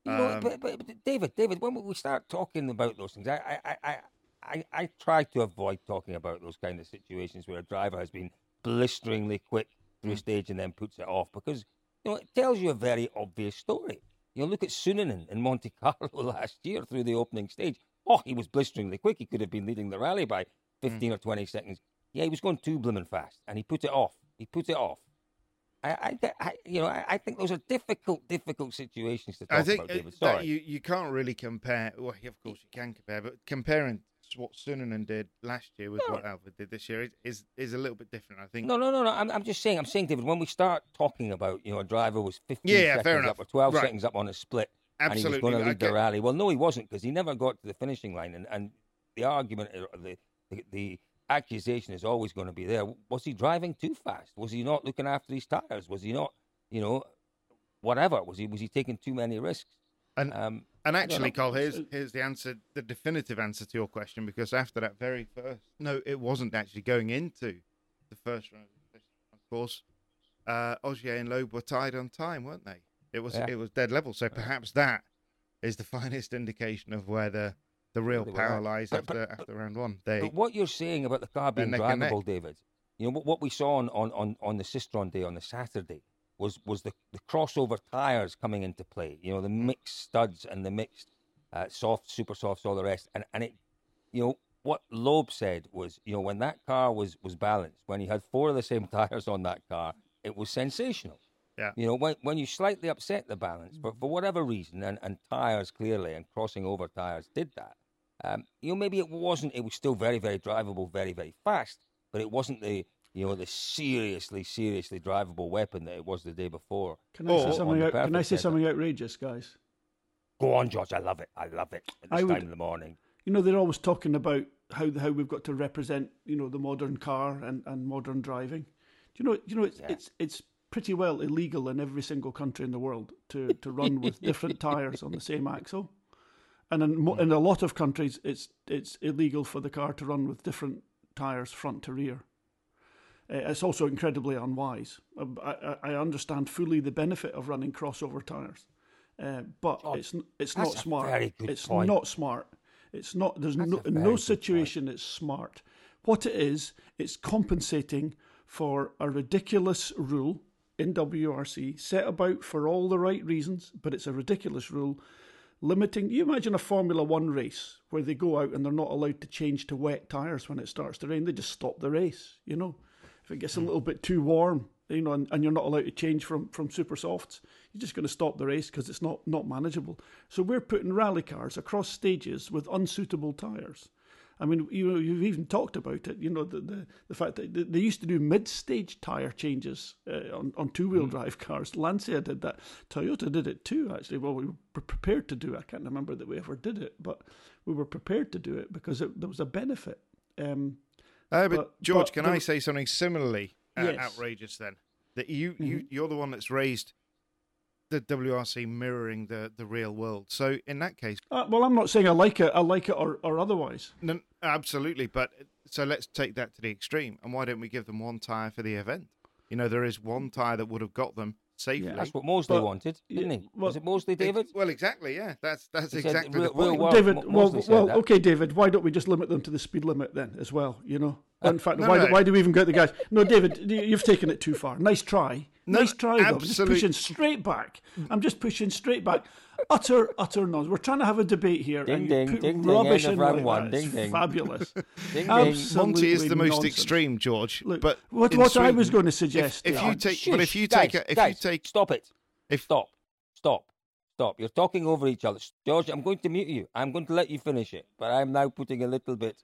[0.07, 3.27] You know, Um, but, but, but David, David, when we start talking about those things,
[3.27, 3.97] I, I, I,
[4.43, 8.11] I, I try to avoid talking about those kind of situations where a driver has
[8.11, 8.31] been
[8.63, 9.69] blisteringly quick
[10.03, 10.15] through Mm.
[10.15, 11.65] a stage and then puts it off because
[12.05, 14.03] you know it tells you a very obvious story.
[14.35, 17.81] You know, look at Suninen in Monte Carlo last year through the opening stage.
[18.07, 19.17] Oh, he was blisteringly quick.
[19.19, 20.91] He could have been leading the rally by Mm.
[20.91, 21.81] fifteen or twenty seconds.
[22.13, 24.15] Yeah, he was going too blooming fast, and he put it off.
[24.39, 24.99] He put it off.
[25.85, 29.59] I, I, I you know, I, I think those are difficult, difficult situations to talk
[29.59, 30.15] I think about, uh, David.
[30.15, 30.45] Sorry.
[30.45, 31.93] you, you can't really compare.
[31.97, 34.01] Well, of course you can compare, but comparing
[34.35, 37.79] what Suninen did last year with what Alfred did this year is, is is a
[37.79, 38.43] little bit different.
[38.43, 38.67] I think.
[38.67, 39.11] No, no, no, no.
[39.11, 39.79] I'm, I'm just saying.
[39.79, 40.25] I'm saying, David.
[40.25, 43.39] When we start talking about, you know, a driver was 15 Yeah, seconds fair up
[43.39, 43.81] or 12 Right.
[43.83, 46.21] seconds up on a split, and he was going to lead the rally.
[46.21, 48.35] Well, no, he wasn't because he never got to the finishing line.
[48.35, 48.71] And, and
[49.15, 50.17] the argument, the,
[50.51, 52.85] the the accusation is always going to be there.
[53.09, 54.33] Was he driving too fast?
[54.37, 55.89] Was he not looking after his tires?
[55.89, 56.33] Was he not,
[56.71, 57.03] you know,
[57.81, 58.23] whatever?
[58.23, 59.77] Was he was he taking too many risks?
[60.17, 61.35] And Um, and actually, know.
[61.35, 65.25] Cole, here's here's the answer, the definitive answer to your question, because after that very
[65.35, 67.61] first, no, it wasn't actually going into
[68.09, 68.67] the first round.
[69.33, 69.83] Of course,
[70.47, 72.83] uh, Ogier and Loeb were tied on time, weren't they?
[73.13, 73.47] It was Yeah.
[73.49, 74.13] it was dead level.
[74.15, 75.03] So perhaps that
[75.63, 77.57] is the finest indication of where the
[77.97, 79.99] the real They were power lies But- after but- after round one.
[80.05, 82.57] They But what you're saying about the car being drivable, David,
[82.99, 85.41] you know what, what we saw on, on, on, on the Sisteron day on the
[85.41, 86.03] Saturday
[86.39, 89.19] was was the, the crossover tires coming into play.
[89.23, 91.11] You know the mixed studs and the mixed
[91.53, 93.55] uh, soft, super softs, all the rest, and and it,
[94.13, 98.01] you know what Loeb said was, you know when that car was was balanced, when
[98.01, 101.19] he had four of the same tires on that car, it was sensational.
[101.57, 101.73] Yeah.
[101.75, 105.17] You know, when when you slightly upset the balance, but for whatever reason, and, and
[105.31, 107.77] tires clearly and crossing over tires did that.
[108.25, 109.55] Um, you know, maybe it wasn't.
[109.55, 111.79] It was still very, very drivable, very, very fast,
[112.13, 116.33] but it wasn't the you know the seriously, seriously drivable weapon that it was the
[116.33, 116.97] day before.
[117.15, 117.83] Can I say something?
[117.83, 119.57] Out, can I say something outrageous, guys?
[120.41, 120.93] Go on, George.
[120.93, 121.29] I love it.
[121.37, 121.83] I love it.
[122.03, 122.99] At this I would- time in the morning.
[123.25, 126.59] You know, they're always talking about how how we've got to represent, you know, the
[126.59, 128.63] modern car and, and modern driving.
[128.63, 129.39] Do you know?
[129.47, 129.87] You know, it's Yeah.
[129.91, 134.01] it's it's pretty well illegal in every single country in the world to, to run
[134.01, 135.91] with different tires on the same axle,
[136.71, 140.05] and in mo- in a lot of countries, it's it's illegal for the car to
[140.05, 140.83] run with different
[141.15, 142.25] tires front to rear.
[143.29, 145.01] Uh, it's also incredibly unwise.
[145.19, 148.67] Um, I, I understand fully the benefit of running crossover tires,
[149.23, 151.33] uh, but it's it's not smart.
[151.41, 151.89] it's point.
[151.89, 152.49] not smart.
[152.93, 153.41] It's not.
[153.41, 155.63] There's That's no a in very no situation it's smart.
[156.05, 158.15] What it is, it's compensating
[158.47, 160.41] for a ridiculous rule
[160.79, 165.01] in WRC set about for all the right reasons, but it's a ridiculous rule
[165.67, 166.11] limiting.
[166.11, 169.27] You imagine a Formula One race where they go out and they're not allowed to
[169.27, 171.25] change to wet tires when it starts to rain.
[171.25, 172.39] They just stop the race.
[172.45, 172.77] You know,
[173.25, 173.67] if it gets a hmm.
[173.67, 176.71] little bit too warm, you know, and, and you're not allowed to change from from
[176.71, 177.41] super softs,
[177.73, 179.99] you're just going to stop the race because it's not not manageable.
[180.29, 183.89] So we're putting rally cars across stages with unsuitable tires.
[184.39, 186.19] I mean, you know, you've even talked about it.
[186.19, 189.95] You know, the the, the fact that they- they used to do mid-stage tire changes
[190.07, 191.75] uh, on on two-wheel drive cars.
[191.77, 192.59] Lancia did that.
[192.91, 193.91] Toyota did it too.
[193.95, 195.55] Actually, well, we were prepared to do.
[195.55, 195.59] it.
[195.59, 197.23] I can't remember that we ever did it, but
[197.65, 200.01] we were prepared to do it because it, there was a benefit.
[200.39, 200.79] Um,
[201.33, 203.99] Uh, but, But- George, but can the- I say something similarly uh, Yes.
[203.99, 204.77] outrageous then?
[205.15, 205.65] That you, Mm-hmm.
[205.65, 206.93] you you're the one that's raised
[207.91, 210.27] the WRC mirroring the, the real world.
[210.29, 212.51] So in that case, uh, well, I'm not saying I like it.
[212.55, 213.93] I like it or, or otherwise.
[214.03, 215.07] no, absolutely.
[215.07, 215.31] But
[215.71, 217.19] so let's take that to the extreme.
[217.23, 219.09] And why don't we give them one tire for the event?
[219.51, 221.93] You know, there is one tire that would have got them safely.
[221.93, 223.49] That's what Mosley But- wanted, didn't he?
[223.55, 224.41] well- was it Mosley, David?
[224.47, 225.15] Ex- well, exactly.
[225.17, 226.81] Yeah, that's that's He exactly real- the real point.
[226.81, 227.97] world- David, Mo- well, well, that.
[227.99, 228.53] okay, David.
[228.55, 230.81] Why don't we just limit them to the speed limit then, as well?
[230.85, 231.19] You know.
[231.45, 232.07] In fact, no, why, no.
[232.07, 232.91] Do, why do we even get the guys?
[233.11, 234.79] No, David, you've taken it too far.
[234.79, 235.47] Nice try.
[235.67, 236.25] No, nice try, though.
[236.25, 237.81] I'm just pushing straight back.
[238.11, 239.25] I'm just pushing straight back.
[239.71, 240.71] Utter, utter nonsense.
[240.71, 241.85] We're trying to have a debate here.
[241.85, 243.71] Ding, and you ding, put ding, ding, rubbish end of in round like one.
[243.71, 243.77] that.
[243.79, 244.13] It's Ding, ding.
[244.13, 244.71] Fabulous.
[244.73, 245.31] Ding, ding.
[245.31, 246.75] Absolutely Monty is the most nonsense.
[246.75, 247.63] extreme, George.
[247.65, 249.67] Look, but what, in what I was going to suggest.
[249.67, 251.67] if, if you take, but if Shush, you guys, take, a, if guys, you take,
[251.67, 252.11] stop it.
[252.51, 252.89] if Stop.
[253.35, 253.65] Stop.
[254.15, 254.39] Stop.
[254.39, 255.41] You're talking over each other.
[255.67, 256.69] George, I'm going to mute you.
[256.75, 257.87] I'm going to let you finish it.
[257.99, 259.37] But I'm now putting a little bit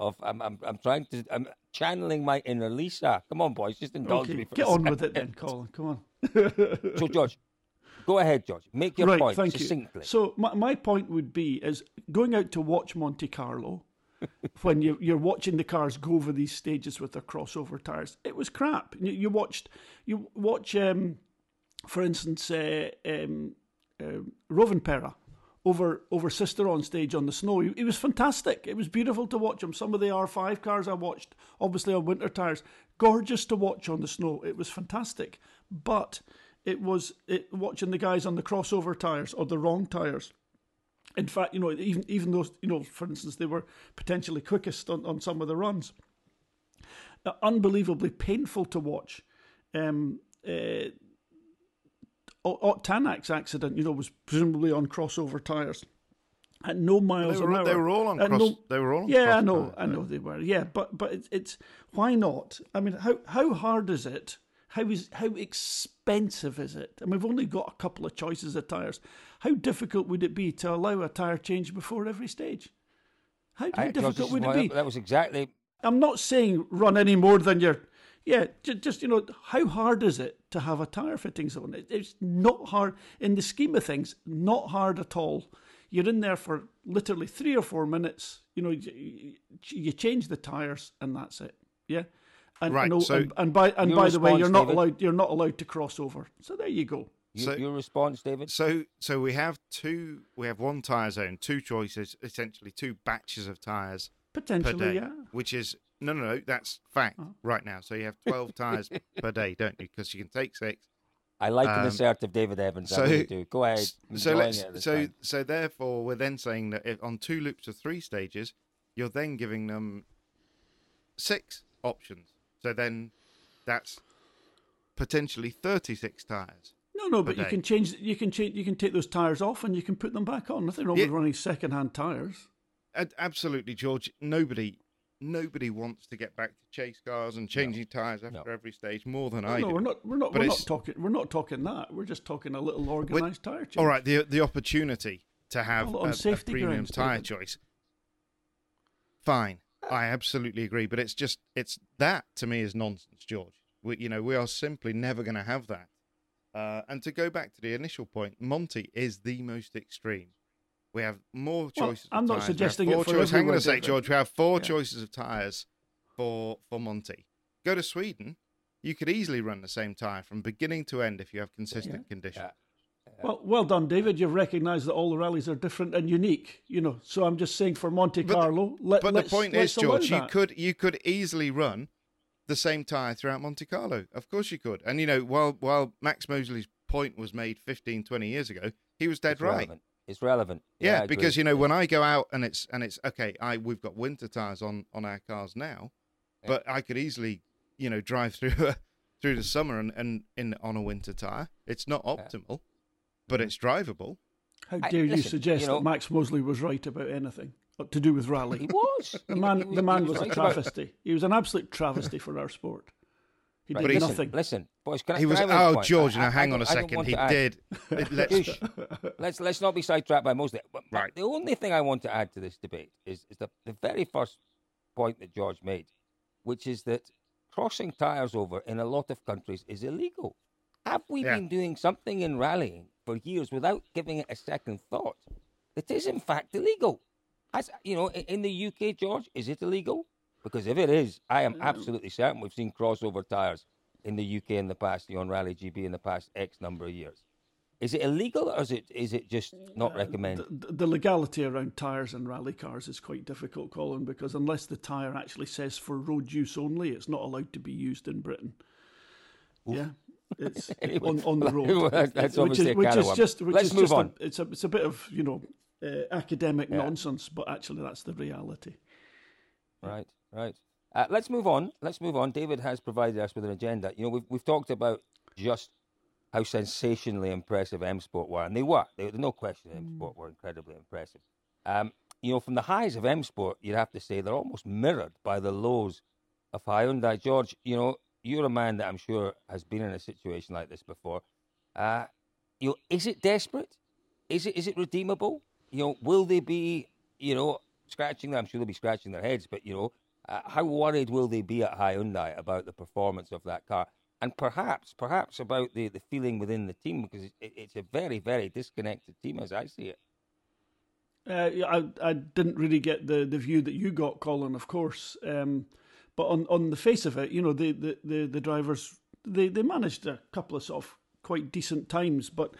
[0.00, 3.22] of I'm I'm, I'm trying to I'm channeling my inner Lisa.
[3.28, 4.90] Come on, boys, just indulge okay, me for get on second.
[4.90, 5.68] with it then, Colin.
[5.72, 6.00] Come on.
[6.96, 7.38] So George,
[8.06, 8.64] go ahead, George.
[8.72, 10.00] Make your right, point thank succinctly.
[10.00, 10.06] you.
[10.06, 13.84] So my, my point would be is going out to watch Monte Carlo
[14.62, 18.16] when you, you're watching the cars go over these stages with their crossover tires.
[18.24, 18.96] It was crap.
[19.00, 19.68] You, you watched
[20.06, 21.18] you watch, um,
[21.86, 23.54] for instance, uh, um,
[24.02, 25.12] uh, Rovanperä
[25.64, 27.60] over over Sisteron stage on the snow.
[27.60, 28.66] He, was fantastic.
[28.66, 29.74] It was beautiful to watch him.
[29.74, 32.62] Some of the R5 cars I watched, obviously on winter tires,
[32.98, 34.42] gorgeous to watch on the snow.
[34.44, 35.38] It was fantastic.
[35.70, 36.20] But
[36.64, 40.32] it was it, watching the guys on the crossover tires or the wrong tires.
[41.16, 44.88] In fact, you know, even even though you know, for instance, they were potentially quickest
[44.88, 45.92] on, on some of the runs.
[47.26, 49.22] Uh, unbelievably painful to watch.
[49.74, 50.88] Um, uh,
[52.44, 55.84] Tanak's accident, you know, was presumably on crossover tyres.
[56.64, 57.64] At no miles they were, an hour.
[57.64, 58.38] They were all on cross.
[58.38, 59.08] No, they were all.
[59.08, 59.72] yeah, I know.
[59.78, 60.38] I know they were.
[60.38, 61.58] Yeah, but but it's, it's
[61.92, 62.60] why not?
[62.74, 64.36] I mean, how how hard is it?
[64.68, 66.98] How is how expensive is it?
[67.00, 69.00] And we've only got a couple of choices of tyres.
[69.40, 72.68] How difficult would it be to allow a tyre change before every stage?
[73.54, 74.68] How, how difficult would it be?
[74.68, 75.48] That was exactly.
[75.82, 77.80] I'm not saying run any more than you're
[78.24, 81.84] yeah, just, you know, how hard is it to have a tyre fitting zone?
[81.88, 85.50] It's not hard in the scheme of things, not hard at all.
[85.90, 88.42] You're in there for literally three or four minutes.
[88.54, 89.34] You know, you,
[89.68, 91.54] you change the tyres and that's it.
[91.88, 92.04] Yeah.
[92.60, 92.92] And, right.
[92.92, 94.74] And, so and, and by and by the way, you're not David?
[94.74, 95.00] allowed.
[95.00, 96.28] You're not allowed to cross over.
[96.42, 97.08] So there you go.
[97.36, 98.50] So, your response, David.
[98.50, 100.22] So, so we have two.
[100.36, 105.10] We have one tyre zone, two choices, essentially two batches of tyres potentially, day, yeah.
[105.32, 106.40] Which is no, no, no.
[106.46, 107.34] That's fact oh.
[107.42, 107.80] right now.
[107.80, 109.88] So you have 12 tyres per day, don't you?
[109.94, 110.86] Because you can take six.
[111.40, 112.90] I like um, the assertive David Evans.
[112.90, 113.44] So, I really do.
[113.46, 113.86] Go ahead.
[114.14, 115.14] So let's, so time.
[115.22, 118.52] so therefore, we're then saying that if, on two loops of three stages,
[118.94, 120.04] you're then giving them
[121.16, 122.32] six options.
[122.62, 123.10] So then
[123.66, 124.00] that's
[124.96, 126.74] potentially 36 tyres.
[126.94, 127.42] No, no, but day.
[127.42, 127.94] you can change.
[127.98, 128.54] You can change.
[128.54, 130.66] You can take those tyres off and you can put them back on.
[130.66, 131.04] Nothing wrong yeah.
[131.04, 132.48] with running second-hand tyres.
[133.18, 134.10] Absolutely, George.
[134.20, 134.78] Nobody
[135.20, 138.00] nobody wants to get back to chase cars and changing no.
[138.00, 138.52] tires after no.
[138.52, 139.74] every stage more than no, I no, do.
[139.74, 140.06] we're not.
[140.06, 140.32] We're not.
[140.32, 140.94] But we're not talking.
[140.98, 141.92] We're not talking that.
[141.92, 143.76] We're just talking a little organised tire change.
[143.76, 147.58] All right, the the opportunity to have a, a, premium tire choice.
[149.22, 149.58] Fine,
[149.90, 150.86] I absolutely agree.
[150.86, 153.60] But it's just it's that to me is nonsense, George.
[153.82, 155.88] We, you know, we are simply never going to have that.
[156.52, 160.28] Uh, and to go back to the initial point, Monty is the most extreme.
[160.92, 162.08] We have more choices.
[162.10, 162.46] Well, I'm not tires.
[162.46, 163.30] suggesting it for choices.
[163.30, 164.08] Hang on a sec, George.
[164.08, 164.64] We have four yeah.
[164.64, 165.66] choices of tyres
[166.16, 167.26] for for Monty.
[167.64, 168.36] Go to Sweden.
[168.82, 172.06] You could easily run the same tyre from beginning to end if you have consistent
[172.06, 172.08] yeah.
[172.08, 172.42] condition.
[172.42, 172.50] Yeah.
[173.22, 174.18] Well, well done, David.
[174.18, 176.62] You've recognised that all the rallies are different and unique.
[176.66, 178.76] You know, so I'm just saying for Monte Carlo.
[178.82, 181.88] But, the, but the point is, George, you could you could easily run
[182.48, 184.06] the same tyre throughout Monte Carlo.
[184.14, 184.82] Of course you could.
[184.84, 189.06] And you know, while while Max Mosley's point was made 15, 20 years ago, he
[189.06, 189.50] was dead it's right.
[189.52, 189.82] Relevant.
[190.10, 190.62] It's relevant.
[190.80, 193.58] Yeah, yeah because you know when I go out and it's and it's okay, I
[193.58, 195.92] we've got winter tires on on our cars now,
[196.42, 196.48] yeah.
[196.48, 197.42] but I could easily
[197.78, 198.74] you know drive through
[199.22, 201.48] through the summer and, and in on a winter tire.
[201.64, 202.56] It's not optimal, yeah.
[203.28, 203.42] but mm-hmm.
[203.44, 204.16] it's drivable.
[204.68, 207.52] How dare I, you suggest you know, that Max Mosley was right about anything
[207.90, 208.58] to do with rally?
[208.58, 209.14] He was.
[209.28, 210.94] the man, he was, the man was, was, a travesty.
[211.04, 212.90] He was an absolute travesty for our sport.
[213.70, 214.30] He did listen, nothing.
[214.32, 215.40] Listen, boys, can he I, was.
[215.48, 217.06] oh, George, now hang on a second.
[217.06, 217.56] He did.
[218.10, 218.58] let's,
[219.16, 220.66] let's let's not be sidetracked by most of it.
[220.72, 221.14] But, right.
[221.14, 224.04] the only thing I want to add to this debate is, is the, the very
[224.04, 224.38] first
[224.96, 225.86] point that George made,
[226.42, 227.12] which is that
[227.52, 230.34] crossing tyres over in a lot of countries is illegal.
[230.84, 231.36] Have we yeah.
[231.36, 235.18] been doing something in rallying for years without giving it a second thought?
[235.76, 237.02] It is in fact illegal.
[237.54, 240.06] As you know, in the UK, George, is it illegal?
[240.42, 243.66] Because if it is, I am absolutely certain we've seen crossover tyres
[244.04, 246.56] in the UK in the past, you know, on Rally GB in the past X
[246.60, 247.22] number of years.
[247.80, 250.46] Is it illegal or is it is it just not recommended?
[250.50, 254.76] The, the, legality around tyres and rally cars is quite difficult, Colin, because unless the
[254.76, 258.52] tyre actually says for road use only, it's not allowed to be used in Britain.
[259.66, 259.76] Oof.
[259.76, 259.88] Yeah,
[260.38, 261.90] it's anyway, on, on the road.
[262.14, 264.12] That's which is, which is just which Let's is move just on.
[264.20, 265.42] A, it's a it's a bit of you know
[265.82, 266.76] uh, academic yeah.
[266.76, 268.74] nonsense, but actually that's the reality.
[269.82, 270.06] Right.
[270.32, 270.56] Right.
[270.94, 271.72] Uh, let's move on.
[271.80, 272.32] Let's move on.
[272.32, 273.92] David has provided us with an agenda.
[273.96, 275.02] You know, we've we've talked about
[275.36, 275.70] just
[276.32, 278.84] how sensationally impressive M Sport were, and they were.
[278.96, 281.20] They, there's no question M Sport were incredibly impressive.
[281.66, 284.66] Um, you know, from the highs of M Sport, you'd have to say they're almost
[284.66, 286.02] mirrored by the lows
[286.52, 287.20] of Hyundai.
[287.20, 290.68] George, you know, you're a man that I'm sure has been in a situation like
[290.68, 291.22] this before.
[291.74, 292.04] Uh,
[292.58, 293.76] you know, is it desperate?
[294.28, 295.42] Is it is it redeemable?
[295.70, 296.86] You know, will they be,
[297.18, 298.34] you know, scratching?
[298.34, 299.92] I'm sure they'll be scratching their heads, but you know,
[300.28, 303.86] uh, how worried will they be at Hyundai about the performance of that car?
[304.22, 308.18] And perhaps, perhaps about the, the feeling within the team, because it, it's a very,
[308.18, 309.98] very disconnected team as I see it.
[311.28, 315.16] Uh, I, I didn't really get the, the view that you got, Colin, of course.
[315.26, 315.66] Um,
[316.16, 318.94] but on, on the face of it, you know, the, the, the, the drivers,
[319.26, 322.30] they, they managed a couple of sort of quite decent times.
[322.30, 322.54] But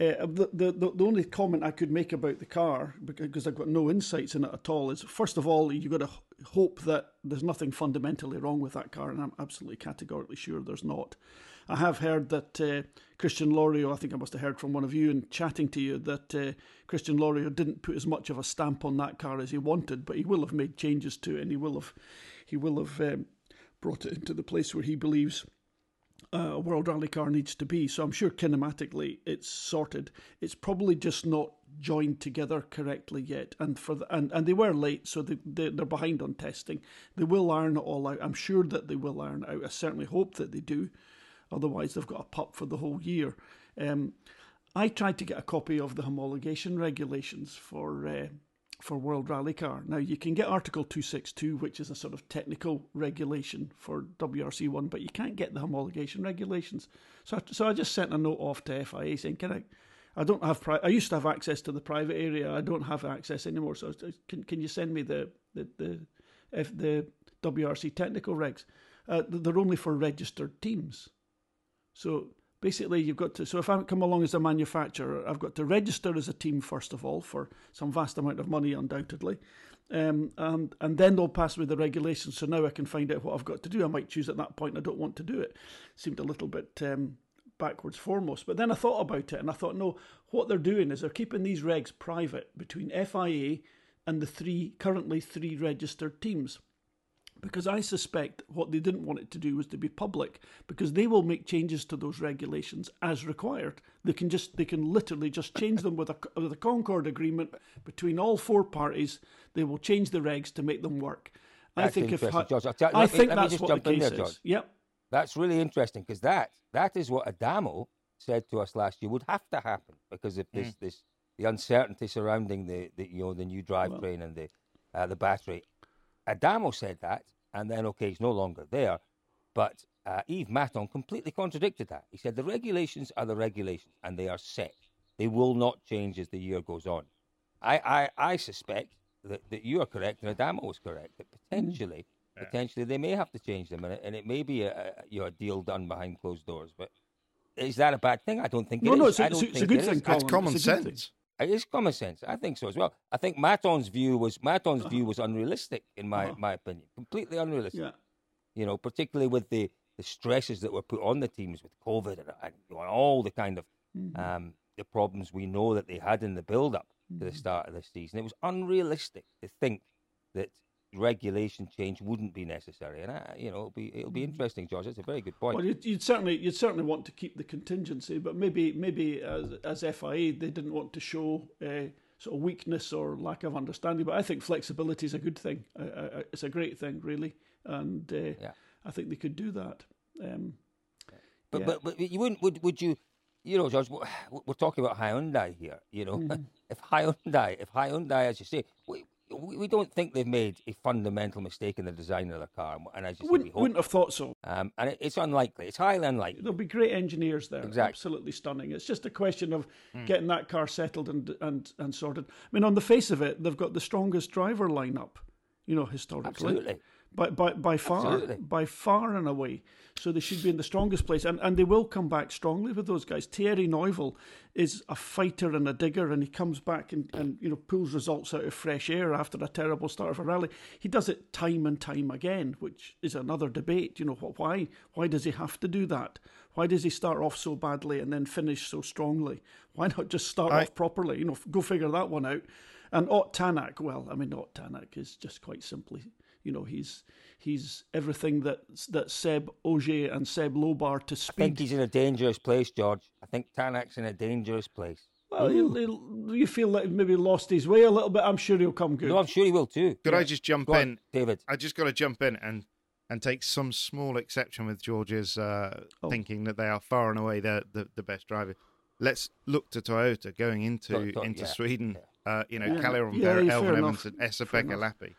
[0.00, 3.68] uh, the, the the only comment I could make about the car because I've got
[3.68, 6.10] no insights in it at all is first of all you've got to
[6.46, 10.82] hope that there's nothing fundamentally wrong with that car, and I'm absolutely categorically sure there's
[10.82, 11.14] not.
[11.68, 12.82] I have heard that uh,
[13.18, 15.80] Christian Loriaux, I think I must have heard from one of you in chatting to
[15.80, 16.52] you, that uh,
[16.86, 20.04] Christian Loriaux didn't put as much of a stamp on that car as he wanted,
[20.04, 21.94] but he will have made changes to it, and he will have
[22.44, 23.26] he will have um,
[23.80, 25.46] brought it into the place where he believes
[26.34, 27.86] a World Rally car needs to be.
[27.86, 30.10] So I'm sure kinematically it's sorted.
[30.40, 34.74] It's probably just not joined together correctly yet, and for the, and and they were
[34.74, 36.80] late, so they, they they're behind on testing.
[37.16, 38.18] They will iron it all out.
[38.20, 39.64] I'm sure that they will iron it out.
[39.64, 40.90] I certainly hope that they do.
[41.52, 43.36] Otherwise, they've got a pup for the whole year.
[43.80, 44.14] Um,
[44.74, 48.26] I tried to get a copy of the homologation regulations for uh,
[48.84, 49.82] for World Rally Car.
[49.88, 54.90] Now, you can get Article 262, which is a sort of technical regulation for WRC1,
[54.90, 56.88] but you can't get the homologation regulations.
[57.24, 59.62] So, so I just sent a note off to FIA saying, can I,
[60.20, 62.52] I don't have, pri- I used to have access to the private area.
[62.52, 63.74] I don't have access anymore.
[63.74, 63.94] So
[64.28, 66.00] can, can you send me the, the, the,
[66.52, 67.06] if the
[67.42, 68.64] WRC technical regs?
[69.08, 71.08] Uh, they're only for registered teams.
[71.94, 72.26] So
[72.64, 75.66] basically you've got to so if i come along as a manufacturer i've got to
[75.66, 79.36] register as a team first of all for some vast amount of money undoubtedly.
[79.90, 83.22] Um, and and then they'll pass me the regulations so now i can find out
[83.22, 83.84] what i've got to do.
[83.84, 85.56] I might choose at that point i don't want to do it.
[85.94, 87.18] Seemed a little bit um,
[87.58, 88.46] backwards foremost.
[88.46, 89.96] But then i thought about it and i thought no
[90.30, 93.58] what they're doing is they're keeping these regs private between fia
[94.06, 96.60] and the three currently three registered teams
[97.44, 100.92] because I suspect what they didn't want it to do was to be public because
[100.94, 103.82] they will make changes to those regulations as required.
[104.04, 107.54] They can just they can literally just change them with a with a Concord agreement
[107.84, 109.20] between all four parties.
[109.54, 111.32] They will change the regs to make them work.
[111.76, 112.66] That's I think if George.
[112.66, 114.28] I'll I let think let me that's what jump the in case there, George.
[114.30, 114.40] is.
[114.42, 114.70] Yep.
[115.10, 119.24] That's really interesting because that that is what Adamo said to us last year would
[119.28, 121.02] have to happen because of this this
[121.38, 124.48] the uncertainty surrounding the, the you know the new drivetrain and the
[124.94, 125.62] uh, the battery.
[126.26, 127.22] Adamo said that,
[127.54, 128.98] and then okay, he's no longer there.
[129.54, 132.04] But uh, Yves Matton completely contradicted that.
[132.10, 134.74] He said the regulations are the regulations, and they are set.
[135.16, 137.04] They will not change as the year goes on.
[137.62, 137.76] I
[138.18, 141.12] I, I suspect that, that you are correct and Adamo is correct.
[141.18, 142.04] That potentially
[142.36, 144.92] potentially they may have to change them, and it, and it may be a, a
[145.08, 146.72] you know, a deal done behind closed doors.
[146.76, 146.90] But
[147.56, 148.40] is that a bad thing?
[148.40, 149.10] I don't think No, it no, is.
[149.10, 149.86] it's a- I don't it's a- it's a good it is.
[149.88, 150.96] thing, That's Colin, common it's a thing.
[151.38, 151.50] Sense.
[151.50, 152.22] It is common sense.
[152.26, 152.94] I think so as well.
[153.10, 156.34] I think Matton's view was Matton's view was unrealistic in my, Uh-huh.
[156.38, 156.86] my opinion.
[156.94, 157.80] Completely unrealistic.
[157.82, 157.90] Yeah.
[158.54, 162.18] You know, particularly with the, the stresses that were put on the teams with COVID
[162.20, 162.54] and, and
[162.88, 163.64] all the kind of
[163.96, 164.18] Mm-hmm.
[164.20, 167.26] um, the problems we know that they had in the build up to Mm-hmm.
[167.26, 168.18] the start of the season.
[168.18, 169.82] It was unrealistic to think
[170.34, 170.50] that
[170.94, 173.02] regulation change wouldn't be necessary.
[173.02, 174.86] And I, you know, it'll be it'll be interesting, George.
[174.86, 175.56] That's a very good point.
[175.58, 175.66] Mm-hmm.
[175.66, 179.54] Well, you'd, you'd certainly you'd certainly want to keep the contingency, but maybe maybe as
[179.64, 184.04] as FIA they didn't want to show uh, sort of weakness or lack of understanding.
[184.06, 185.64] But I think flexibility is a good thing.
[185.78, 188.52] Uh, uh, it's a great thing, really, and uh, Yeah.
[188.84, 189.84] I think they could do that.
[190.22, 190.54] Um,
[191.50, 191.66] But, Yeah.
[191.66, 192.96] but but you wouldn't would would you
[193.44, 193.88] you know George
[194.46, 196.42] we're talking about Hyundai here you know Mm-hmm.
[196.70, 199.04] if Hyundai if Hyundai as you say we,
[199.34, 202.78] we we don't think they've made a fundamental mistake in the design of the car
[202.94, 204.36] and as you wouldn't hope wouldn't have thought so.
[204.44, 207.62] um, and it, it's unlikely it's highly unlikely There'll be great engineers there.
[207.62, 207.90] Exactly.
[207.90, 208.72] Absolutely stunning.
[208.72, 209.66] It's just a question of
[210.06, 212.26] getting that car settled and and and sorted.
[212.28, 215.16] I mean, on the face of it, they've got the strongest driver lineup,
[215.66, 216.30] you know, historically.
[216.30, 216.76] Absolutely.
[217.14, 218.36] By, by, by far, Absolutely.
[218.36, 219.62] by far and away.
[219.96, 222.72] So they should be in the strongest place, and, and they will come back strongly
[222.72, 223.26] with those guys.
[223.26, 224.16] Thierry Neuville
[224.54, 227.94] is a fighter and a digger, and he comes back and, and you know pulls
[227.94, 230.48] results out of fresh air after a terrible start of a rally.
[230.80, 234.00] He does it time and time again, which is another debate.
[234.00, 234.66] You know why?
[234.94, 236.18] Why does he have to do that?
[236.54, 239.42] Why does he start off so badly and then finish so strongly?
[239.74, 241.18] Why not just start I- off properly?
[241.18, 242.42] You know, go figure that one out.
[242.90, 246.02] And Ott Tanak, well, I mean, Ott Tanak is just quite simply,
[246.44, 247.02] you know, he's
[247.38, 248.58] he's everything that
[248.90, 251.42] that Seb Ogier and Seb Loeb to speak.
[251.42, 255.08] I think he's in a dangerous place George I think Tanak's in a dangerous place
[255.30, 258.22] Well, he'll, he'll, you feel like he maybe lost his way a little bit.
[258.24, 259.08] I'm sure he'll come good.
[259.08, 260.98] no I'm sure he will too Could I just jump Go on, in?
[261.12, 262.64] David I just got to jump in and
[263.10, 266.08] and take some small exception with George's uh, Oh.
[266.10, 268.54] thinking that they are far and away the, the the best driver.
[269.00, 271.98] Let's look to Toyota going into To- to- into yeah, Sweden.
[272.24, 272.80] Uh, you know, Yeah.
[272.80, 274.94] Kalle Yeah, Elfyn fair Evans, and Esa Fair Pekka enough.
[274.98, 275.14] Lappi.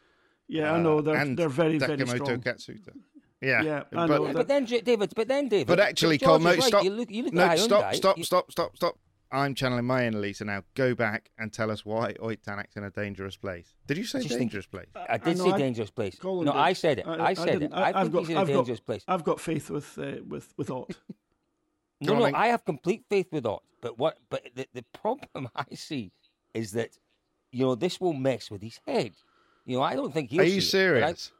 [0.47, 2.41] Yeah, I know they're Uh, they're very very strong.
[2.41, 2.93] Katsuta.
[3.41, 6.43] Yeah, Yeah, but, know but then David but then David but actually, George Cole, is
[6.43, 6.63] no, right.
[6.63, 6.83] stop.
[6.83, 8.97] you look, you look no, at stop, stop, you- stop, stop, stop.
[9.31, 10.63] I'm channeling my inner Lisa now.
[10.75, 12.37] Go back and tell us why Ott
[12.75, 13.73] in a dangerous place.
[13.87, 14.87] Did you say just think- dangerous place?
[15.09, 16.15] I did know, say I- dangerous place.
[16.17, 16.59] Colin no, did.
[16.59, 17.07] I said it.
[17.07, 17.71] I, said it.
[17.73, 19.03] I, I've think got, he's in a I've dangerous got, place.
[19.07, 20.91] I've got faith with uh, with with Ott.
[22.01, 22.35] No, Go no, on.
[22.35, 23.63] I have complete faith with Ott.
[23.81, 24.17] But what?
[24.29, 26.11] But the, the problem I see
[26.53, 26.91] is that
[27.51, 29.13] you know this will mess with his head.
[29.65, 30.41] You know, I don't think he'll.
[30.41, 31.31] Are you it, I- serious?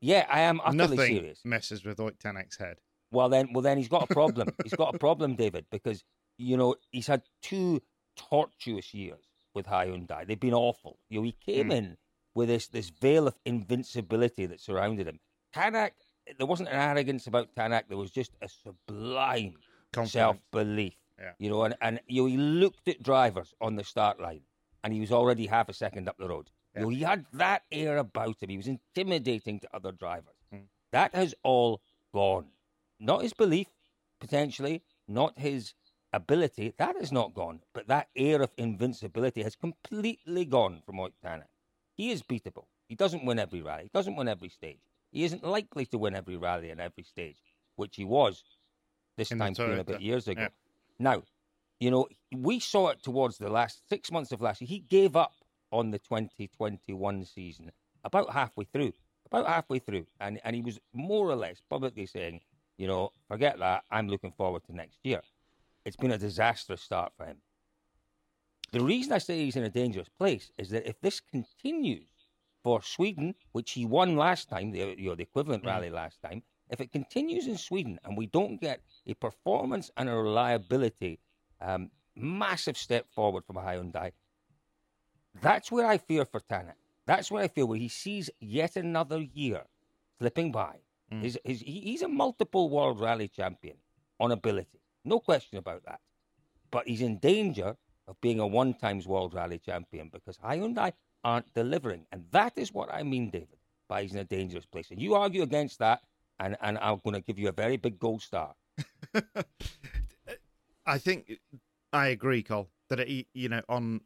[0.00, 1.40] yeah, I am utterly Nothing serious.
[1.44, 2.76] messes with Ott Tanak's head.
[3.10, 4.48] Well, then, well, then he's got a problem.
[4.62, 6.02] he's got a problem, David, because
[6.38, 7.82] you know he's had two
[8.16, 9.24] tortuous years
[9.54, 10.26] with Hyundai.
[10.26, 10.98] They've been awful.
[11.10, 11.72] You know, he came Hmm.
[11.72, 11.96] in
[12.34, 15.20] with this this veil of invincibility that surrounded him.
[15.54, 15.90] Tanak,
[16.38, 17.88] there wasn't an arrogance about Tanak.
[17.88, 19.54] There was just a sublime
[20.04, 20.94] self belief.
[21.18, 21.32] Yeah.
[21.38, 24.40] You know, and, and you know, he looked at drivers on the start line
[24.82, 26.50] and he was already half a second up the road.
[26.74, 28.48] You know, he had that air about him.
[28.50, 30.34] He was intimidating to other drivers.
[30.50, 30.60] Hmm.
[30.92, 32.46] That has all gone.
[32.98, 33.66] Not his belief,
[34.20, 35.74] potentially, not his
[36.12, 36.74] ability.
[36.78, 37.60] That has not gone.
[37.74, 41.48] But that air of invincibility has completely gone from Ott Tanak.
[41.94, 42.66] He is beatable.
[42.88, 43.84] He doesn't win every rally.
[43.84, 44.80] He doesn't win every stage.
[45.10, 47.36] He isn't likely to win every rally and every stage,
[47.76, 48.44] which he was
[49.16, 50.42] this In time a bit years ago.
[50.42, 50.48] yeah.
[50.98, 51.22] Now,
[51.80, 54.68] you know, we saw it towards the last six months of last year.
[54.68, 55.32] He gave up
[55.72, 57.72] on the 2021 season
[58.04, 58.92] about halfway through,
[59.26, 60.06] about halfway through.
[60.20, 62.40] And, and he was more or less publicly saying,
[62.76, 63.84] you know, forget that.
[63.90, 65.22] I'm looking forward to next year.
[65.84, 67.38] It's been a disastrous start for him.
[68.72, 72.06] The reason I say he's in a dangerous place is that if this continues
[72.62, 76.42] for Sweden, which he won last time, the, you know, the equivalent rally last time,
[76.70, 81.18] if it continues in Sweden and we don't get a performance and a reliability
[81.60, 84.12] um, massive step forward from Hyundai,
[85.40, 86.74] that's where I fear for Tanak.
[87.06, 89.62] That's where I feel where he sees yet another year
[90.18, 90.76] slipping by.
[91.12, 91.22] Mm.
[91.22, 93.76] His, his, he, he's a multiple world rally champion
[94.20, 96.00] on ability, no question about that.
[96.70, 97.76] But he's in danger
[98.06, 100.92] of being a one times world rally champion because Hyundai
[101.24, 102.06] aren't delivering.
[102.12, 103.58] And that is what I mean, David,
[103.88, 104.90] by he's in a dangerous place.
[104.90, 106.02] And you argue against that,
[106.38, 108.54] and, and I'm going to give you a very big gold star.
[110.86, 111.38] I think
[111.92, 112.68] I agree, Cole.
[112.88, 114.00] That it, you know, on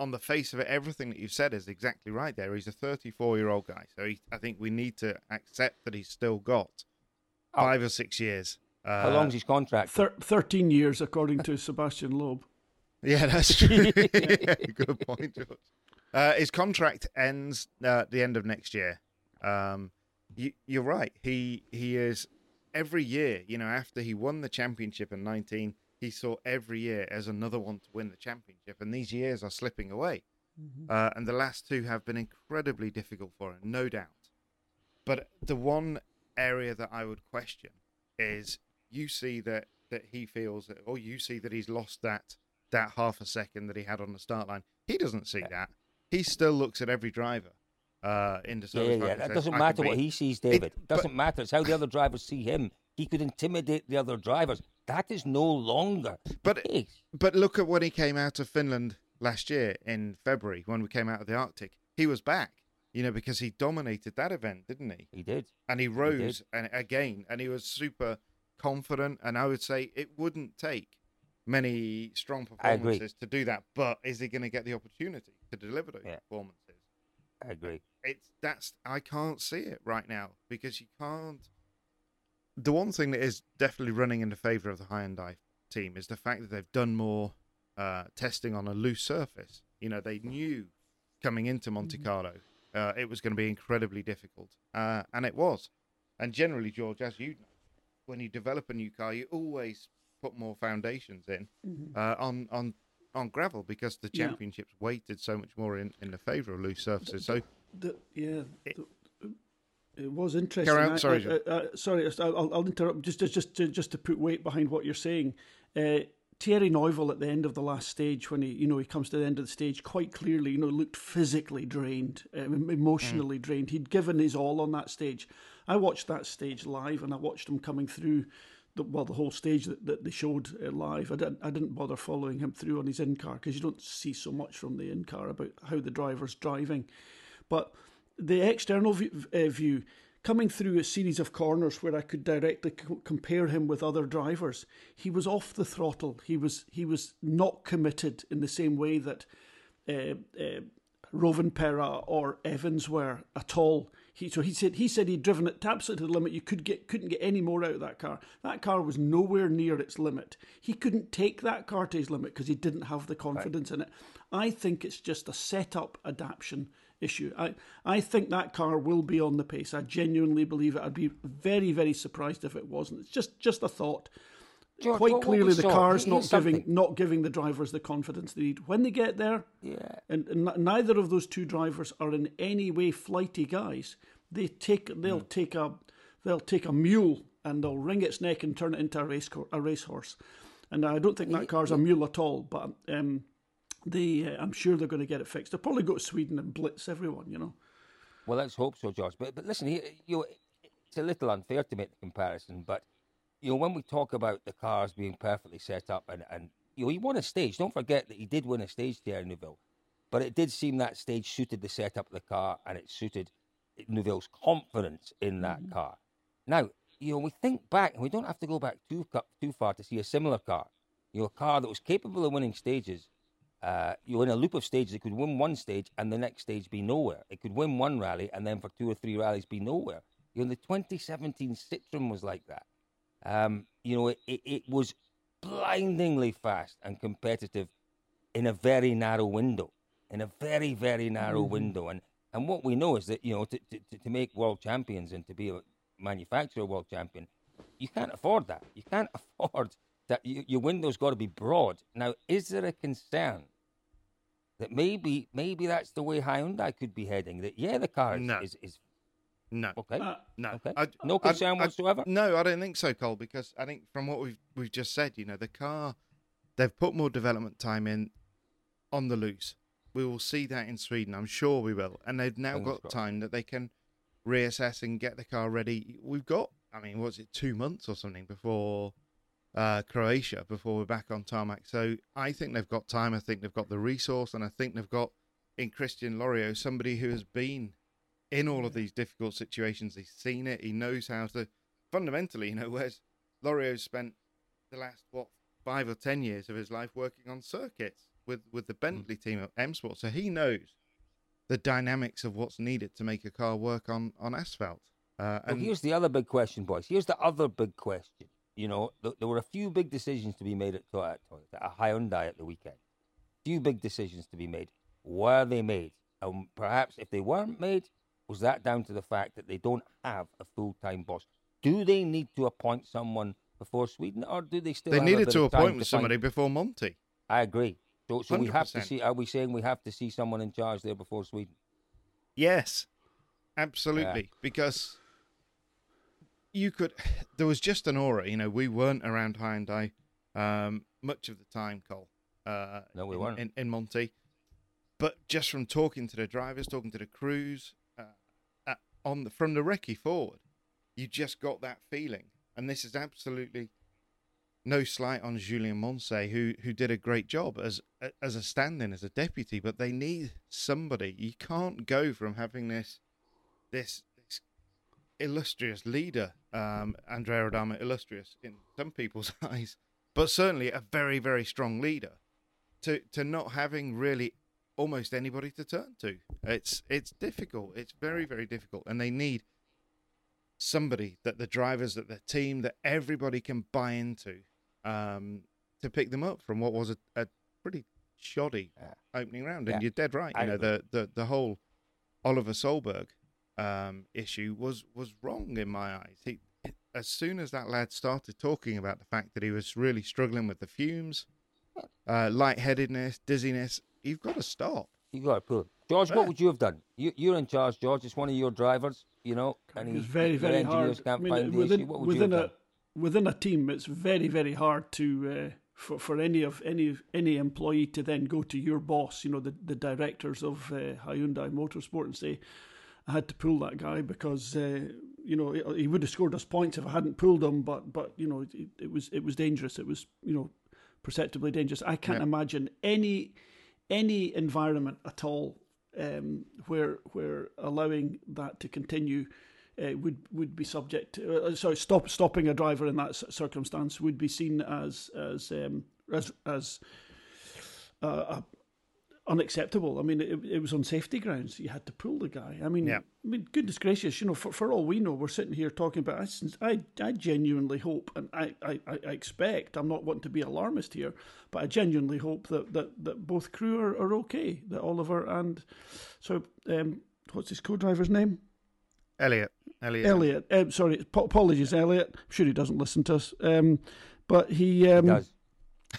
[0.00, 2.34] on the face of it, everything that you've said is exactly right.
[2.34, 5.84] There, he's a 34 year old guy, so he, I think we need to accept
[5.84, 6.84] that he's still got
[7.52, 7.62] Oh.
[7.62, 8.58] five or six years.
[8.84, 9.90] Uh, How long's his contract?
[9.90, 12.44] Thir- 13 years, according to Sebastian Loeb.
[13.02, 13.90] Yeah, that's true.
[14.14, 15.58] yeah, good point, George.
[16.14, 19.00] Uh, his contract ends uh, at the end of next year.
[19.42, 19.90] Um,
[20.36, 21.12] you, you're right.
[21.22, 22.26] He he is
[22.72, 23.42] every year.
[23.46, 27.58] You know, after he won the championship in 19, he saw every year as another
[27.58, 30.22] one to win the championship, and these years are slipping away.
[30.90, 34.08] Uh, and the last two have been incredibly difficult for him, no doubt.
[35.06, 36.00] But the one
[36.36, 37.70] area that I would question
[38.18, 38.58] is
[38.90, 42.36] you see that that he feels that, or you see that he's lost that
[42.72, 44.62] that half a second that he had on the start line.
[44.86, 45.70] He doesn't see that.
[46.10, 47.52] He still looks at every driver
[48.02, 49.14] uh, in the Yeah, yeah, yeah.
[49.14, 50.72] That says, doesn't matter can what he sees, David.
[50.76, 51.42] but- doesn't matter.
[51.42, 52.70] It's how the other drivers see him.
[52.96, 54.60] He could intimidate the other drivers.
[54.90, 56.66] That is no longer But.
[57.12, 60.88] But look at when he came out of Finland last year in February when we
[60.88, 61.72] came out of the Arctic.
[61.96, 62.52] He was back,
[62.92, 65.06] you know, because he dominated that event, didn't he?
[65.12, 65.46] He did.
[65.68, 66.46] And he rose did.
[66.52, 68.18] and again, and he was super
[68.58, 69.20] confident.
[69.22, 70.88] And I would say it wouldn't take
[71.46, 73.62] many strong performances to do that.
[73.76, 76.16] But is he going to get the opportunity to deliver those Yeah.
[76.16, 76.82] performances?
[77.46, 77.80] I agree.
[78.02, 81.48] it's that's I can't see it right now because you can't.
[82.62, 85.36] The one thing that is definitely running in the favour of the Hyundai
[85.70, 87.32] team is the fact that they've done more
[87.76, 89.62] uh, testing on a loose surface.
[89.80, 90.66] You know, they knew
[91.22, 92.32] coming into Monte Carlo
[92.74, 95.70] uh, it was going to be incredibly difficult, uh, and it was.
[96.18, 97.46] And generally, George, as you know,
[98.06, 99.88] when you develop a new car, you always
[100.22, 101.48] put more foundations in
[101.96, 102.74] uh, on on
[103.14, 104.26] on gravel because the Yeah.
[104.28, 107.24] championships weighted so much more in, in the favour of loose surfaces.
[107.26, 107.40] So
[107.78, 108.86] The, yeah, the,
[109.96, 110.74] it was interesting.
[110.74, 113.90] Carry on, sorry, I, I, I- sorry, I'll, I'll interrupt just just just to, just
[113.92, 115.34] to put weight behind what you're saying.
[115.76, 116.00] Uh,
[116.38, 119.10] Thierry Neuville at the end of the last stage, when he you know he comes
[119.10, 123.38] to the end of the stage, quite clearly you know looked physically drained, um, emotionally
[123.38, 123.70] drained.
[123.70, 125.28] He'd given his all on that stage.
[125.68, 128.24] I watched that stage live, and I watched him coming through.
[128.76, 131.74] The, well, the whole stage that, that they showed uh, live, I didn't, I didn't
[131.74, 134.76] bother following him through on his in car because you don't see so much from
[134.76, 136.84] the in car about how the driver's driving.
[137.48, 137.72] But
[138.20, 139.82] the external view, uh, view
[140.22, 144.04] coming through a series of corners where I could directly co- compare him with other
[144.04, 146.20] drivers, he was off the throttle.
[146.24, 149.26] He was he was not committed in the same way that
[149.88, 150.60] uh, uh,
[151.12, 153.90] or Evans were at all.
[154.12, 156.32] He, so he said he said he'd driven it to the limit.
[156.32, 158.20] You could get couldn't get any more out of that car.
[158.42, 160.36] That car was nowhere near its limit.
[160.60, 163.80] He couldn't take that car to his limit because he didn't have the confidence in
[163.80, 163.88] it.
[164.30, 166.68] I think it's just a setup adaptation
[167.00, 167.32] issue.
[167.36, 169.72] I I think that car will be on the pace.
[169.74, 170.82] I genuinely believe it.
[170.82, 173.00] I'd be very very surprised if it wasn't.
[173.00, 174.08] It's just just a thought.
[174.80, 177.70] George, quite what- what clearly we the saw- car's not giving not giving the drivers
[177.72, 179.44] the confidence they need when they get there.
[179.62, 179.96] Yeah.
[180.08, 183.96] And, and neither of those two drivers are in any way flighty guys.
[184.32, 185.74] They take they'll take a
[186.24, 189.28] they'll take a mule and they'll wring its neck and turn it into a race
[189.52, 190.16] a racehorse.
[190.70, 192.42] And I don't think that car's a mule at all.
[192.42, 193.24] But um,
[193.86, 195.52] they uh, I'm sure they're going to get it fixed.
[195.52, 197.30] They'll probably go to Sweden and blitz everyone.
[197.30, 197.54] You know.
[198.26, 199.14] Well, let's hope so, George.
[199.18, 200.24] But but listen, here, you
[200.62, 202.84] it's a little unfair to make the comparison, but
[203.40, 206.84] you know, when we talk about the cars being perfectly set up and and you
[206.84, 207.58] know, he won a stage.
[207.58, 209.58] Don't forget that he did win a stage, Thierry Neuville.
[210.10, 213.30] But it did seem that stage suited the setup of the car, and it suited
[213.88, 215.96] Neuville's confidence in that car.
[216.46, 219.06] Now, you know, we think back, and we don't have to go back too
[219.40, 220.66] too far to see a similar car.
[221.12, 223.08] You know, a car that was capable of winning stages.
[223.62, 226.18] Uh, you know, in a loop of stages, it could win one stage and the
[226.18, 227.22] next stage be nowhere.
[227.28, 230.02] It could win one rally and then for two or three rallies be nowhere.
[230.34, 232.64] You know, the 2017 Citroen was like that.
[233.24, 234.94] Um, you know, it, it, it was
[235.42, 237.68] blindingly fast and competitive
[238.34, 239.72] in a very narrow window,
[240.10, 241.88] in a very, very narrow window.
[241.88, 242.00] And
[242.32, 245.26] and what we know is that, you know, to, to, to make world champions and
[245.26, 245.60] to be a
[245.98, 247.26] manufacturer world champion,
[247.78, 248.62] you can't afford that.
[248.74, 249.08] You can't
[249.40, 249.70] afford
[250.10, 250.24] that.
[250.24, 251.82] You, your window's got to be broad.
[251.94, 253.44] Now, is there a concern
[254.58, 257.40] that maybe maybe that's the way Hyundai could be heading?
[257.40, 258.40] That, yeah, the car is, No.
[258.40, 258.78] is, is
[259.50, 259.72] No.
[259.78, 259.98] okay.
[259.98, 260.72] Uh, No, Okay.
[260.76, 262.04] I- No concern I- whatsoever?
[262.06, 263.16] No, I don't think so, Cole.
[263.16, 265.96] Because I think from what we've we've just said, you know, the car,
[266.56, 268.10] they've put more development time in
[268.92, 269.54] on the loose.
[269.92, 271.14] We will see that in Sweden.
[271.14, 273.70] I'm sure we will, and they've now Fingers got time that they can
[274.26, 275.96] reassess and get the car ready.
[276.02, 278.92] We've got, I mean, was it two months or something before
[279.54, 281.66] uh, Croatia before we're back on tarmac?
[281.66, 283.14] So I think they've got time.
[283.14, 285.10] I think they've got the resource, and I think they've got
[285.58, 287.72] in Christian Loriaux somebody who has been
[288.30, 289.96] in all of these difficult situations.
[289.96, 290.62] He's seen it.
[290.62, 291.48] He knows how to.
[291.90, 293.00] Fundamentally, you know, whereas
[293.44, 294.14] Loriaux's spent
[294.70, 295.26] the last what
[295.64, 299.42] five or ten years of his life working on circuits with with the Bentley team
[299.42, 300.74] at M Sport, so he knows
[301.48, 304.80] the dynamics of what's needed to make a car work on on asphalt.
[305.18, 306.86] Uh, Well, here's the other big question, boys.
[306.86, 308.28] Here's the other big question.
[308.60, 311.16] You know, th- there were a few big decisions to be made at Toyota,
[311.54, 312.76] at Hyundai at the weekend.
[313.42, 314.68] Few big decisions to be made.
[315.02, 315.92] Were they made?
[316.20, 317.88] And perhaps if they weren't made,
[318.28, 321.24] was that down to the fact that they don't have a full time boss?
[321.62, 324.90] Do they need to appoint someone before Sweden, or do they still?
[324.90, 326.98] they have a needed bit to appoint find- somebody before Monte.
[327.30, 327.78] I agree.
[328.08, 329.00] So, so we have to see.
[329.00, 331.54] Are we saying we have to see someone in charge there before Sweden?
[332.36, 332.86] Yes,
[333.56, 334.28] absolutely.
[334.42, 334.98] Because
[336.52, 336.92] you could,
[337.36, 338.28] there was just an aura.
[338.28, 339.92] You know, we weren't around Hyundai
[340.34, 342.08] um, much of the time, Cole.
[342.46, 343.38] Uh, No, we in, weren't.
[343.38, 344.10] in, in Monte.
[344.98, 348.02] But just from talking to the drivers, talking to the crews, uh,
[348.66, 348.74] uh,
[349.04, 350.40] on the from the recce forward,
[350.94, 352.24] you just got that feeling.
[352.56, 353.70] And this is absolutely
[354.64, 357.80] no slight on Julien Moncet, who who did a great job as
[358.20, 359.58] as a stand-in, as a deputy.
[359.58, 361.14] But they need somebody.
[361.18, 363.00] You can't go from having this,
[363.72, 364.02] this
[365.20, 369.76] illustrious leader, um, Andrea Adamo, illustrious in some people's eyes,
[370.14, 372.12] but certainly a very very strong leader,
[372.82, 374.32] to to not having really
[374.76, 376.18] almost anybody to turn to.
[376.42, 377.76] It's it's difficult.
[377.76, 379.42] It's very very difficult, and they need
[380.58, 384.40] somebody that the drivers, that the team, that everybody can buy into
[384.84, 385.42] um,
[385.82, 387.26] to pick them up from what was a, a
[387.62, 387.84] pretty
[388.16, 388.94] shoddy Yeah.
[389.20, 389.68] opening round.
[389.68, 389.80] And Yeah.
[389.82, 390.34] you're dead right.
[390.36, 390.68] I You know agree.
[390.68, 391.58] the, the the whole
[392.24, 393.08] Oliver Solberg
[393.60, 396.18] um, issue was was wrong in my eyes.
[396.24, 396.40] He
[396.94, 400.46] as soon as that lad started talking about the fact that he was really struggling
[400.48, 401.24] with the fumes,
[402.08, 404.88] uh, lightheadedness, dizziness, you've got to stop.
[405.12, 405.66] You got to pull.
[405.88, 406.16] George, Yeah.
[406.16, 406.82] what would you have done?
[406.96, 408.04] You, you're in charge, George.
[408.04, 411.04] It's one of your drivers, you know, and It's he- very, your very engineers hard.
[411.04, 411.86] can't I mean, find the within, issue.
[411.90, 412.56] What would you have within a done?
[412.96, 417.36] within a team, it's very, very hard to uh, for for any of any any
[417.36, 421.50] employee to then go to your boss, you know, the the directors of uh, Hyundai
[421.50, 422.40] Motorsport, and say,
[423.10, 424.80] "I had to pull that guy because uh,
[425.30, 428.12] you know he would have scored us points if I hadn't pulled him, but but
[428.16, 429.78] you know it, it was it was dangerous.
[429.78, 430.50] It was you know
[431.02, 431.82] perceptibly dangerous.
[431.94, 432.30] I can't Yeah.
[432.30, 433.32] imagine any
[433.88, 435.56] any environment at all
[435.98, 439.26] um, where where allowing that to continue
[439.82, 444.00] uh, would would be subject to uh, sorry stop stopping a driver in that circumstance
[444.00, 446.80] would be seen as as um, as as
[448.02, 448.42] uh, uh,
[449.30, 449.98] unacceptable.
[449.98, 451.58] I mean, it, it was on safety grounds.
[451.60, 452.58] You had to pull the guy.
[452.62, 452.98] I mean, Yeah.
[453.24, 456.00] I mean, goodness gracious, you know, for, for all we know, we're sitting here talking
[456.00, 456.28] about.
[456.60, 459.76] I, I, I genuinely hope, and I, I, I expect.
[459.76, 461.14] I'm not wanting to be alarmist here,
[461.52, 464.60] but I genuinely hope that that, that both crew are, are okay.
[464.68, 465.62] That Oliver and
[466.20, 467.00] so um,
[467.32, 468.38] what's his co-driver's name?
[469.18, 469.52] Elliot,
[469.82, 470.46] Elliot, Elliot.
[470.50, 472.10] Um, sorry, ap- apologies, Elliot.
[472.16, 473.32] I'm sure he doesn't listen to us.
[473.40, 473.78] Um,
[474.28, 475.32] But he um, He does.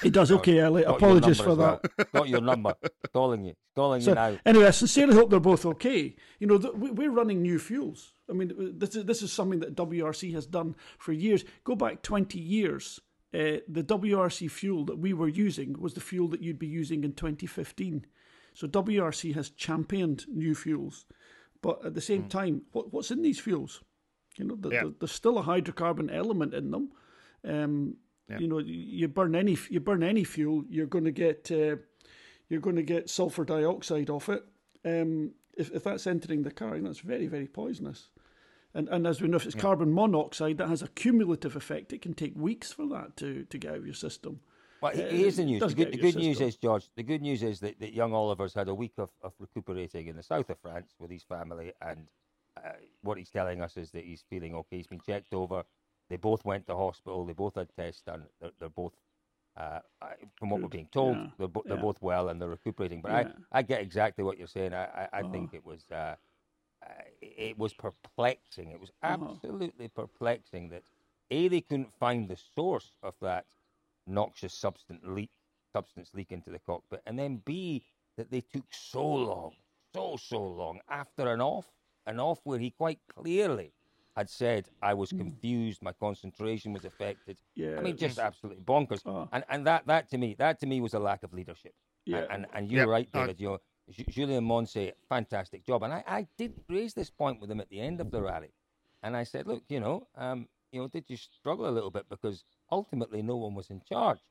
[0.02, 0.32] He does.
[0.32, 0.88] Okay, Elliot.
[0.88, 1.82] Apologies for that.
[1.98, 2.06] well.
[2.14, 2.76] Got your number.
[3.14, 3.54] Calling you.
[3.76, 4.38] Calling So, you now.
[4.46, 6.16] anyway, I sincerely hope they're both okay.
[6.40, 8.14] You know, th- we- we're running new fuels.
[8.30, 11.44] I mean, this is this is something that WRC has done for years.
[11.64, 13.00] Go back twenty years.
[13.34, 17.06] Uh, the WRC fuel that we were using was the fuel that you'd be using
[17.06, 18.06] in 2015.
[18.54, 21.06] So WRC has championed new fuels,
[21.62, 23.82] but at the same time, what, what's in these fuels?
[24.38, 24.84] You know, the, Yeah.
[24.84, 26.92] the, there's still a hydrocarbon element in them.
[27.48, 27.96] Um,
[28.30, 31.76] You know, you- burn any you burn any fuel, you're going to get uh,
[32.50, 34.44] you're going to get sulfur dioxide off it.
[34.86, 38.10] Um, if, if that's entering the car, you know, it's very very poisonous.
[38.74, 41.92] And and as we know, if it's carbon monoxide, that has a cumulative effect.
[41.92, 44.40] It can take weeks for that to, to get out of your system.
[44.82, 45.60] Well, Uh, here's the news.
[45.60, 48.54] The good, the good news is, George, the good news is that, that young Oliver's
[48.54, 51.74] had a week of, of recuperating in the south of France with his family.
[51.82, 52.08] And
[52.58, 52.70] uh,
[53.04, 54.78] what he's telling us is that he's feeling okay.
[54.78, 55.64] He's been checked over.
[56.12, 57.26] They both went to hospital.
[57.26, 58.24] They both had tests done.
[58.42, 58.96] They're, they're both,
[59.56, 59.80] uh,
[60.38, 61.28] from what we're being told, Yeah.
[61.38, 61.82] they're, bo- they're Yeah.
[61.90, 63.02] both well and they're recuperating.
[63.02, 63.32] But Yeah.
[63.54, 64.74] I, I get exactly what you're saying.
[64.74, 65.82] I, I, I think it was.
[65.90, 66.16] Uh,
[66.84, 68.72] uh, it was perplexing.
[68.72, 69.14] It was Uh-huh.
[69.32, 70.84] absolutely perplexing that
[71.30, 73.46] a they couldn't find the source of that
[74.08, 75.32] noxious substance leak,
[75.74, 77.86] substance leak into the cockpit, and then b
[78.18, 79.52] that they took so long,
[79.94, 81.68] so so long after an off,
[82.06, 83.72] an off where he quite clearly
[84.22, 84.62] had said
[84.92, 85.20] I was mm.
[85.24, 87.36] confused, my concentration was affected.
[87.62, 89.02] Yeah, I mean just absolutely bonkers.
[89.06, 89.28] Oh.
[89.34, 91.74] And and that that to me that to me was a lack of leadership.
[91.76, 92.34] And- Yeah.
[92.34, 93.40] And and, you're Yeah, right, I- David.
[93.42, 93.60] You know,
[93.96, 95.80] Ju- Julien Moncet, fantastic job.
[95.86, 98.54] And I, I did raise this point with him at the end of the rally.
[99.04, 100.40] And I said, look, you know, um,
[100.72, 102.38] you know, did you struggle a little bit because
[102.80, 104.22] ultimately no one was in charge?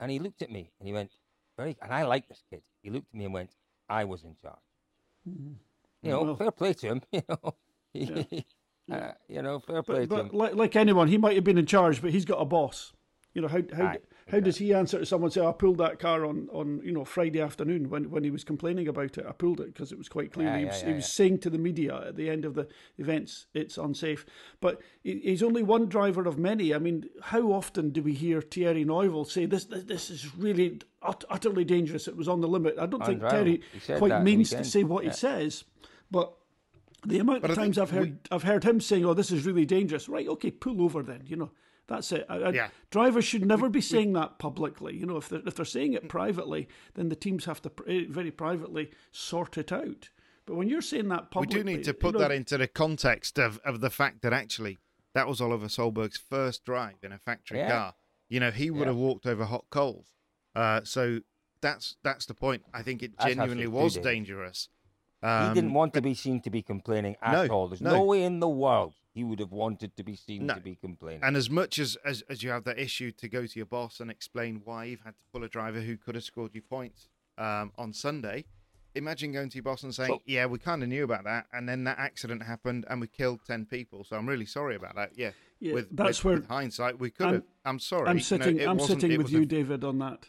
[0.00, 1.12] And he looked at me and he went,
[1.58, 2.62] very, and I like this kid.
[2.82, 3.52] He looked at me and went,
[3.88, 4.66] I was in charge.
[5.28, 5.54] Mm.
[6.02, 7.00] You know, Well- fair play to him.
[7.96, 8.24] You know,
[8.90, 10.28] uh, you know, fair play But, to him.
[10.28, 12.92] but like, like anyone, he might have been in charge, but he's got a boss.
[13.34, 15.98] You know how how Aye, how does he answer to someone say I pulled that
[15.98, 19.26] car on, on you know Friday afternoon when, when he was complaining about it?
[19.28, 21.12] I pulled it because it was quite clear Yeah, he yeah, was, yeah, he was
[21.12, 24.24] saying to the media at the end of the events it's unsafe.
[24.60, 26.72] But he's only one driver of many.
[26.72, 30.80] I mean, how often do we hear Thierry Neuville say this this, this is really
[31.02, 32.06] utterly dangerous?
[32.06, 32.76] It was on the limit.
[32.78, 33.30] I don't think Undriveable.
[33.30, 35.10] Thierry He said that quite means to say what Yeah.
[35.10, 35.64] he says,
[36.08, 36.34] but.
[37.06, 39.44] The amount But of I times I've heard I've heard him saying, "Oh, this is
[39.46, 40.26] really dangerous." Right?
[40.28, 41.22] Okay, pull over then.
[41.26, 41.50] You know,
[41.86, 42.26] that's it.
[42.28, 42.68] I, I- Yeah.
[42.90, 44.96] Drivers should never be saying that publicly.
[44.96, 48.04] You know, if they're if they're saying it privately, then the teams have to eh,
[48.08, 50.10] very privately sort it out.
[50.46, 52.58] But when you're saying that publicly, We do need to you put know, that into
[52.58, 54.78] the context of, of the fact that actually
[55.14, 57.70] that was Oliver Solberg's first drive in a factory Yeah.
[57.70, 57.94] car.
[58.28, 58.86] You know, he would Yeah.
[58.88, 60.12] have walked over hot coals.
[60.54, 61.20] Uh, so
[61.60, 62.62] that's that's the point.
[62.74, 64.02] I think it genuinely absolutely was true,
[65.24, 65.32] David.
[65.32, 65.44] dangerous.
[65.44, 67.68] he Um, didn't want to be seen to be complaining at No, all.
[67.68, 67.92] There's no.
[67.96, 68.04] no.
[68.04, 70.54] way in the world he would have wanted to be seen No.
[70.54, 71.22] to be complaining.
[71.22, 74.00] And as much as, as as you have that issue to go to your boss
[74.00, 77.08] and explain why you've had to pull a driver who could have scored you points
[77.38, 78.44] um, on Sunday,
[78.96, 81.46] imagine going to your boss and saying, So- "Yeah, we kind of knew about that,
[81.52, 84.04] and then that accident happened, and we killed ten people.
[84.04, 87.10] So I'm really sorry about that." Yeah, Yeah, with, that's with, where with hindsight, we
[87.10, 87.44] could I'm- have.
[87.64, 88.08] I'm sorry.
[88.08, 88.58] I'm You know, sitting.
[88.60, 90.28] it I'm sitting with you, a- David, on that.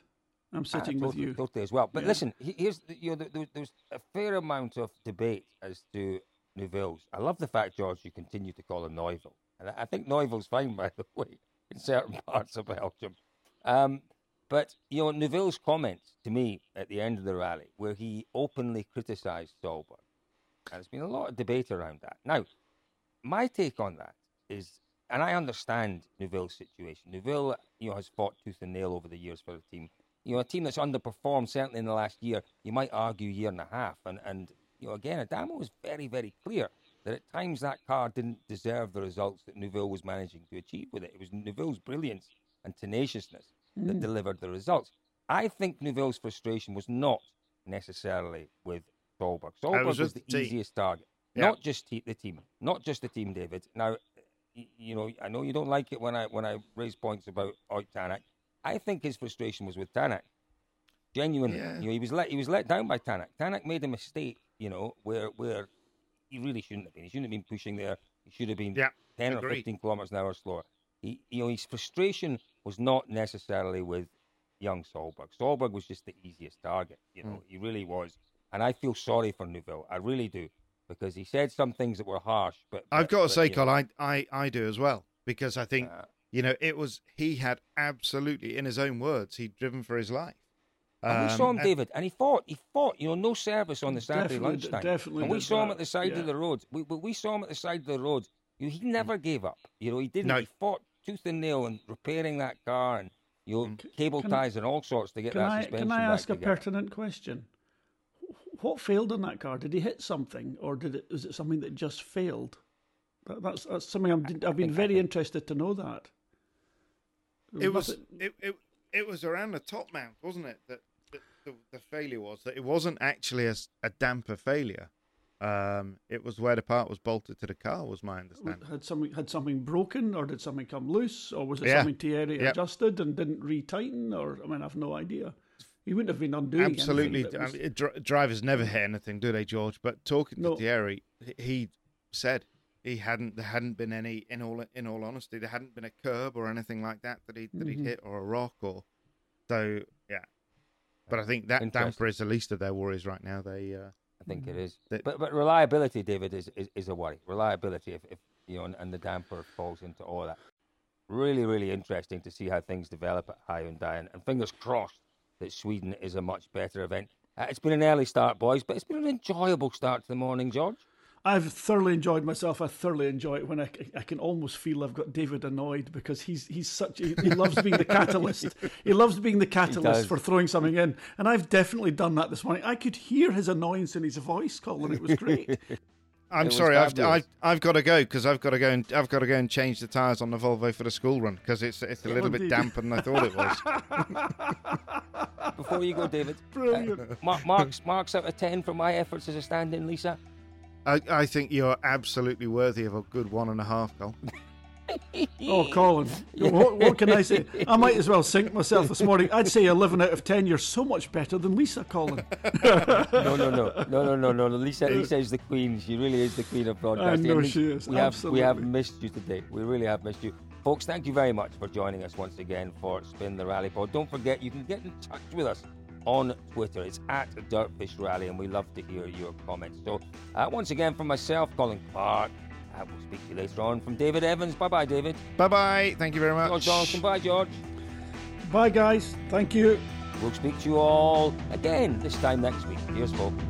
[0.55, 1.33] I'm Ah, sitting with totally, you.
[1.33, 1.87] totally as well.
[1.91, 2.07] But Yeah.
[2.07, 6.21] listen, here's the, you know, there- there, there's a fair amount of debate as to
[6.55, 7.07] Neuville's.
[7.13, 10.07] I love the fact, George, you continue to call him Neuville, and I I think
[10.07, 11.39] Neuville's fine, by the way,
[11.71, 13.15] in certain parts of Belgium.
[13.65, 14.01] Um,
[14.49, 18.25] but you know, Neuville's comments to me at the end of the rally, where he
[18.33, 19.99] openly criticised Solberg,
[20.71, 22.17] and there's been a lot of debate around that.
[22.23, 22.45] Now,
[23.23, 24.15] my take on that
[24.49, 24.79] is,
[25.09, 27.11] and I understand Neuville's situation.
[27.11, 29.89] Neuville, you know, has fought tooth and nail over the years for the team.
[30.25, 32.41] You know, a team that's underperformed certainly in the last year.
[32.63, 34.49] You might argue year and a half, and and
[34.79, 36.69] you know, again, Adamo was very very clear
[37.05, 40.87] that at times that car didn't deserve the results that Neuville was managing to achieve
[40.91, 41.11] with it.
[41.13, 42.27] It was Neuville's brilliance
[42.63, 43.45] and tenaciousness
[43.77, 44.01] that mm.
[44.01, 44.91] delivered the results.
[45.29, 47.21] I think Neuville's frustration was not
[47.65, 48.83] necessarily with
[49.19, 49.51] Solberg.
[49.63, 50.41] Solberg was was, the the team.
[50.41, 51.45] easiest target, Yeah.
[51.45, 53.67] not just te- the team, not just the team, David.
[53.75, 53.97] Now,
[54.53, 57.53] you know, I know you don't like it when I when I raise points about
[57.69, 58.21] Ott Tanak.
[58.65, 60.21] I think his frustration was with Tanak.
[61.13, 61.79] Genuinely, Yeah.
[61.79, 63.27] you know, he was let he was let down by Tanak.
[63.39, 65.69] Tanak made a mistake, you know, where where
[66.29, 67.03] he really shouldn't have been.
[67.03, 67.97] He shouldn't have been pushing there.
[68.25, 70.63] He should have been Yeah, ten or fifteen kilometers an hour slower.
[71.01, 74.07] He, you know, his frustration was not necessarily with
[74.59, 75.29] young Solberg.
[75.39, 76.99] Solberg was just the easiest target.
[77.13, 77.47] You know, Hmm.
[77.47, 78.17] he really was.
[78.51, 79.85] And I feel sorry for Neuville.
[79.89, 80.49] I really do,
[80.89, 82.57] because he said some things that were harsh.
[82.71, 84.79] But I've but- got to but, say, you know, Col, I, I, I do as
[84.79, 86.05] well because I think Uh,
[86.35, 90.11] you know it was he had absolutely, in his own words, he'd driven for his
[90.11, 90.35] life.
[91.01, 92.43] And we saw him, Um, and- David, and he fought.
[92.47, 92.95] He fought.
[92.99, 94.81] You know, no service on the Saturday Definitely- lunchtime.
[94.81, 96.19] definitely And we did saw him that, at the side yeah.
[96.19, 96.63] of the road.
[96.71, 98.23] We, we we saw him at the side of the road.
[98.59, 99.59] You he never gave up.
[99.79, 100.27] You know, he didn't.
[100.29, 100.39] No.
[100.39, 103.11] He fought tooth and nail and repairing that car and
[103.45, 105.91] you know, cable can- ties and all sorts to get Can that I suspension can
[105.91, 107.45] I back ask a pertinent question?
[108.61, 109.57] What failed on that car?
[109.59, 111.05] Did he hit something, or did it?
[111.11, 112.57] Is it something that just failed?
[113.27, 116.09] That, that's that's something I'm, I've been think- I very think- interested to know that.
[117.59, 117.89] It was
[118.19, 118.55] it, it
[118.93, 120.59] it was around the top mount, wasn't it?
[120.67, 120.79] That,
[121.11, 123.55] that the, the failure was that it wasn't actually a
[123.99, 124.89] damper failure.
[125.41, 128.67] Um, it was where the part was bolted to the car, was my understanding.
[128.69, 131.79] had something had something broken, or did something come loose, or was it Yeah.
[131.79, 132.51] something Thierry Yep.
[132.53, 134.17] adjusted and didn't retighten?
[134.17, 135.33] Or I mean, I've no idea.
[135.85, 139.45] He wouldn't have been undoing Absolutely, that I mean, drivers never hit anything, do they,
[139.45, 139.79] George?
[139.83, 140.55] But talking No.
[140.55, 141.03] to Thierry,
[141.37, 141.69] he
[142.11, 142.45] said
[142.85, 143.35] he hadn't.
[143.35, 144.25] There hadn't been any.
[144.29, 147.35] In all in all honesty, there hadn't been a curb or anything like that that
[147.35, 147.67] he that Mm-hmm.
[147.83, 148.83] he'd hit or a rock or.
[149.49, 149.79] So
[150.09, 150.19] yeah,
[151.09, 153.41] but I think that damper is the least of their worries right now.
[153.41, 153.75] They.
[153.75, 153.89] Uh,
[154.21, 154.79] I think it is.
[154.89, 157.19] That- But but reliability, David, is, is, is a worry.
[157.27, 158.17] Reliability, if, if
[158.47, 160.37] you know, and, and the damper falls into all that.
[161.09, 165.01] Really, really interesting to see how things develop at Hyundai, and, and fingers crossed
[165.41, 167.09] that Sweden is a much better event.
[167.37, 170.15] Uh, it's been an early start, boys, but it's been an enjoyable start to the
[170.15, 170.77] morning, George.
[171.27, 172.61] I've thoroughly enjoyed myself.
[172.61, 176.21] I thoroughly enjoy it when I, I can almost feel I've got David annoyed because
[176.21, 178.53] he's he's such he, he loves being the catalyst.
[178.83, 182.43] He loves being the catalyst for throwing something in, and I've definitely done that this
[182.43, 182.63] morning.
[182.63, 184.93] I could hear his annoyance in his voice, Colin.
[184.93, 185.57] It was great.
[186.31, 186.99] I'm It was sorry, I've.
[186.99, 189.35] I've I've got to go because I've got to go and I've got to go
[189.35, 192.09] and change the tires on the Volvo for the school run because it's it's a
[192.09, 192.55] little bit indeed.
[192.55, 193.57] damper than I thought it was.
[195.57, 196.99] Before you go, David, Brilliant.
[196.99, 200.19] Uh, Mark, marks marks out of ten for my efforts as a stand-in, Lisa.
[200.85, 204.15] I, I think you're absolutely worthy of a good one and a half, Cole.
[205.47, 206.07] Oh, Colin,
[206.37, 207.45] what, what can I say?
[207.67, 209.29] I might as well sink myself this morning.
[209.31, 210.45] I'd say 11 out of 10.
[210.45, 212.23] You're so much better than Lisa, Colin.
[212.63, 214.47] No, no, no, no, no, no, no.
[214.47, 215.79] Lisa, Lisa is the queen.
[215.79, 217.27] She really is the queen of broadcasting.
[217.27, 219.43] know she is, We have, we have missed you today.
[219.49, 220.33] We really have missed you,
[220.63, 220.85] folks.
[220.85, 223.91] Thank you very much for joining us once again for Spin the Rally Pod.
[223.91, 225.63] Don't forget, you can get in touch with us
[226.05, 226.83] on Twitter.
[226.83, 229.79] It's at DirtFish Rally, and we love to hear your comments.
[229.85, 229.99] So,
[230.35, 232.31] uh, once again, from myself, Colin Clark.
[232.77, 233.79] I will speak to you later on.
[233.79, 234.53] From David Evans.
[234.53, 235.15] Bye, bye, David.
[235.37, 235.95] Bye bye.
[235.97, 236.49] Thank you very much.
[236.49, 237.01] George Donaldson.
[237.01, 237.49] Bye, George.
[238.51, 239.15] Bye, guys.
[239.29, 239.79] Thank you.
[240.21, 242.79] We'll speak to you all again this time next week.
[242.93, 243.43] Here's folks.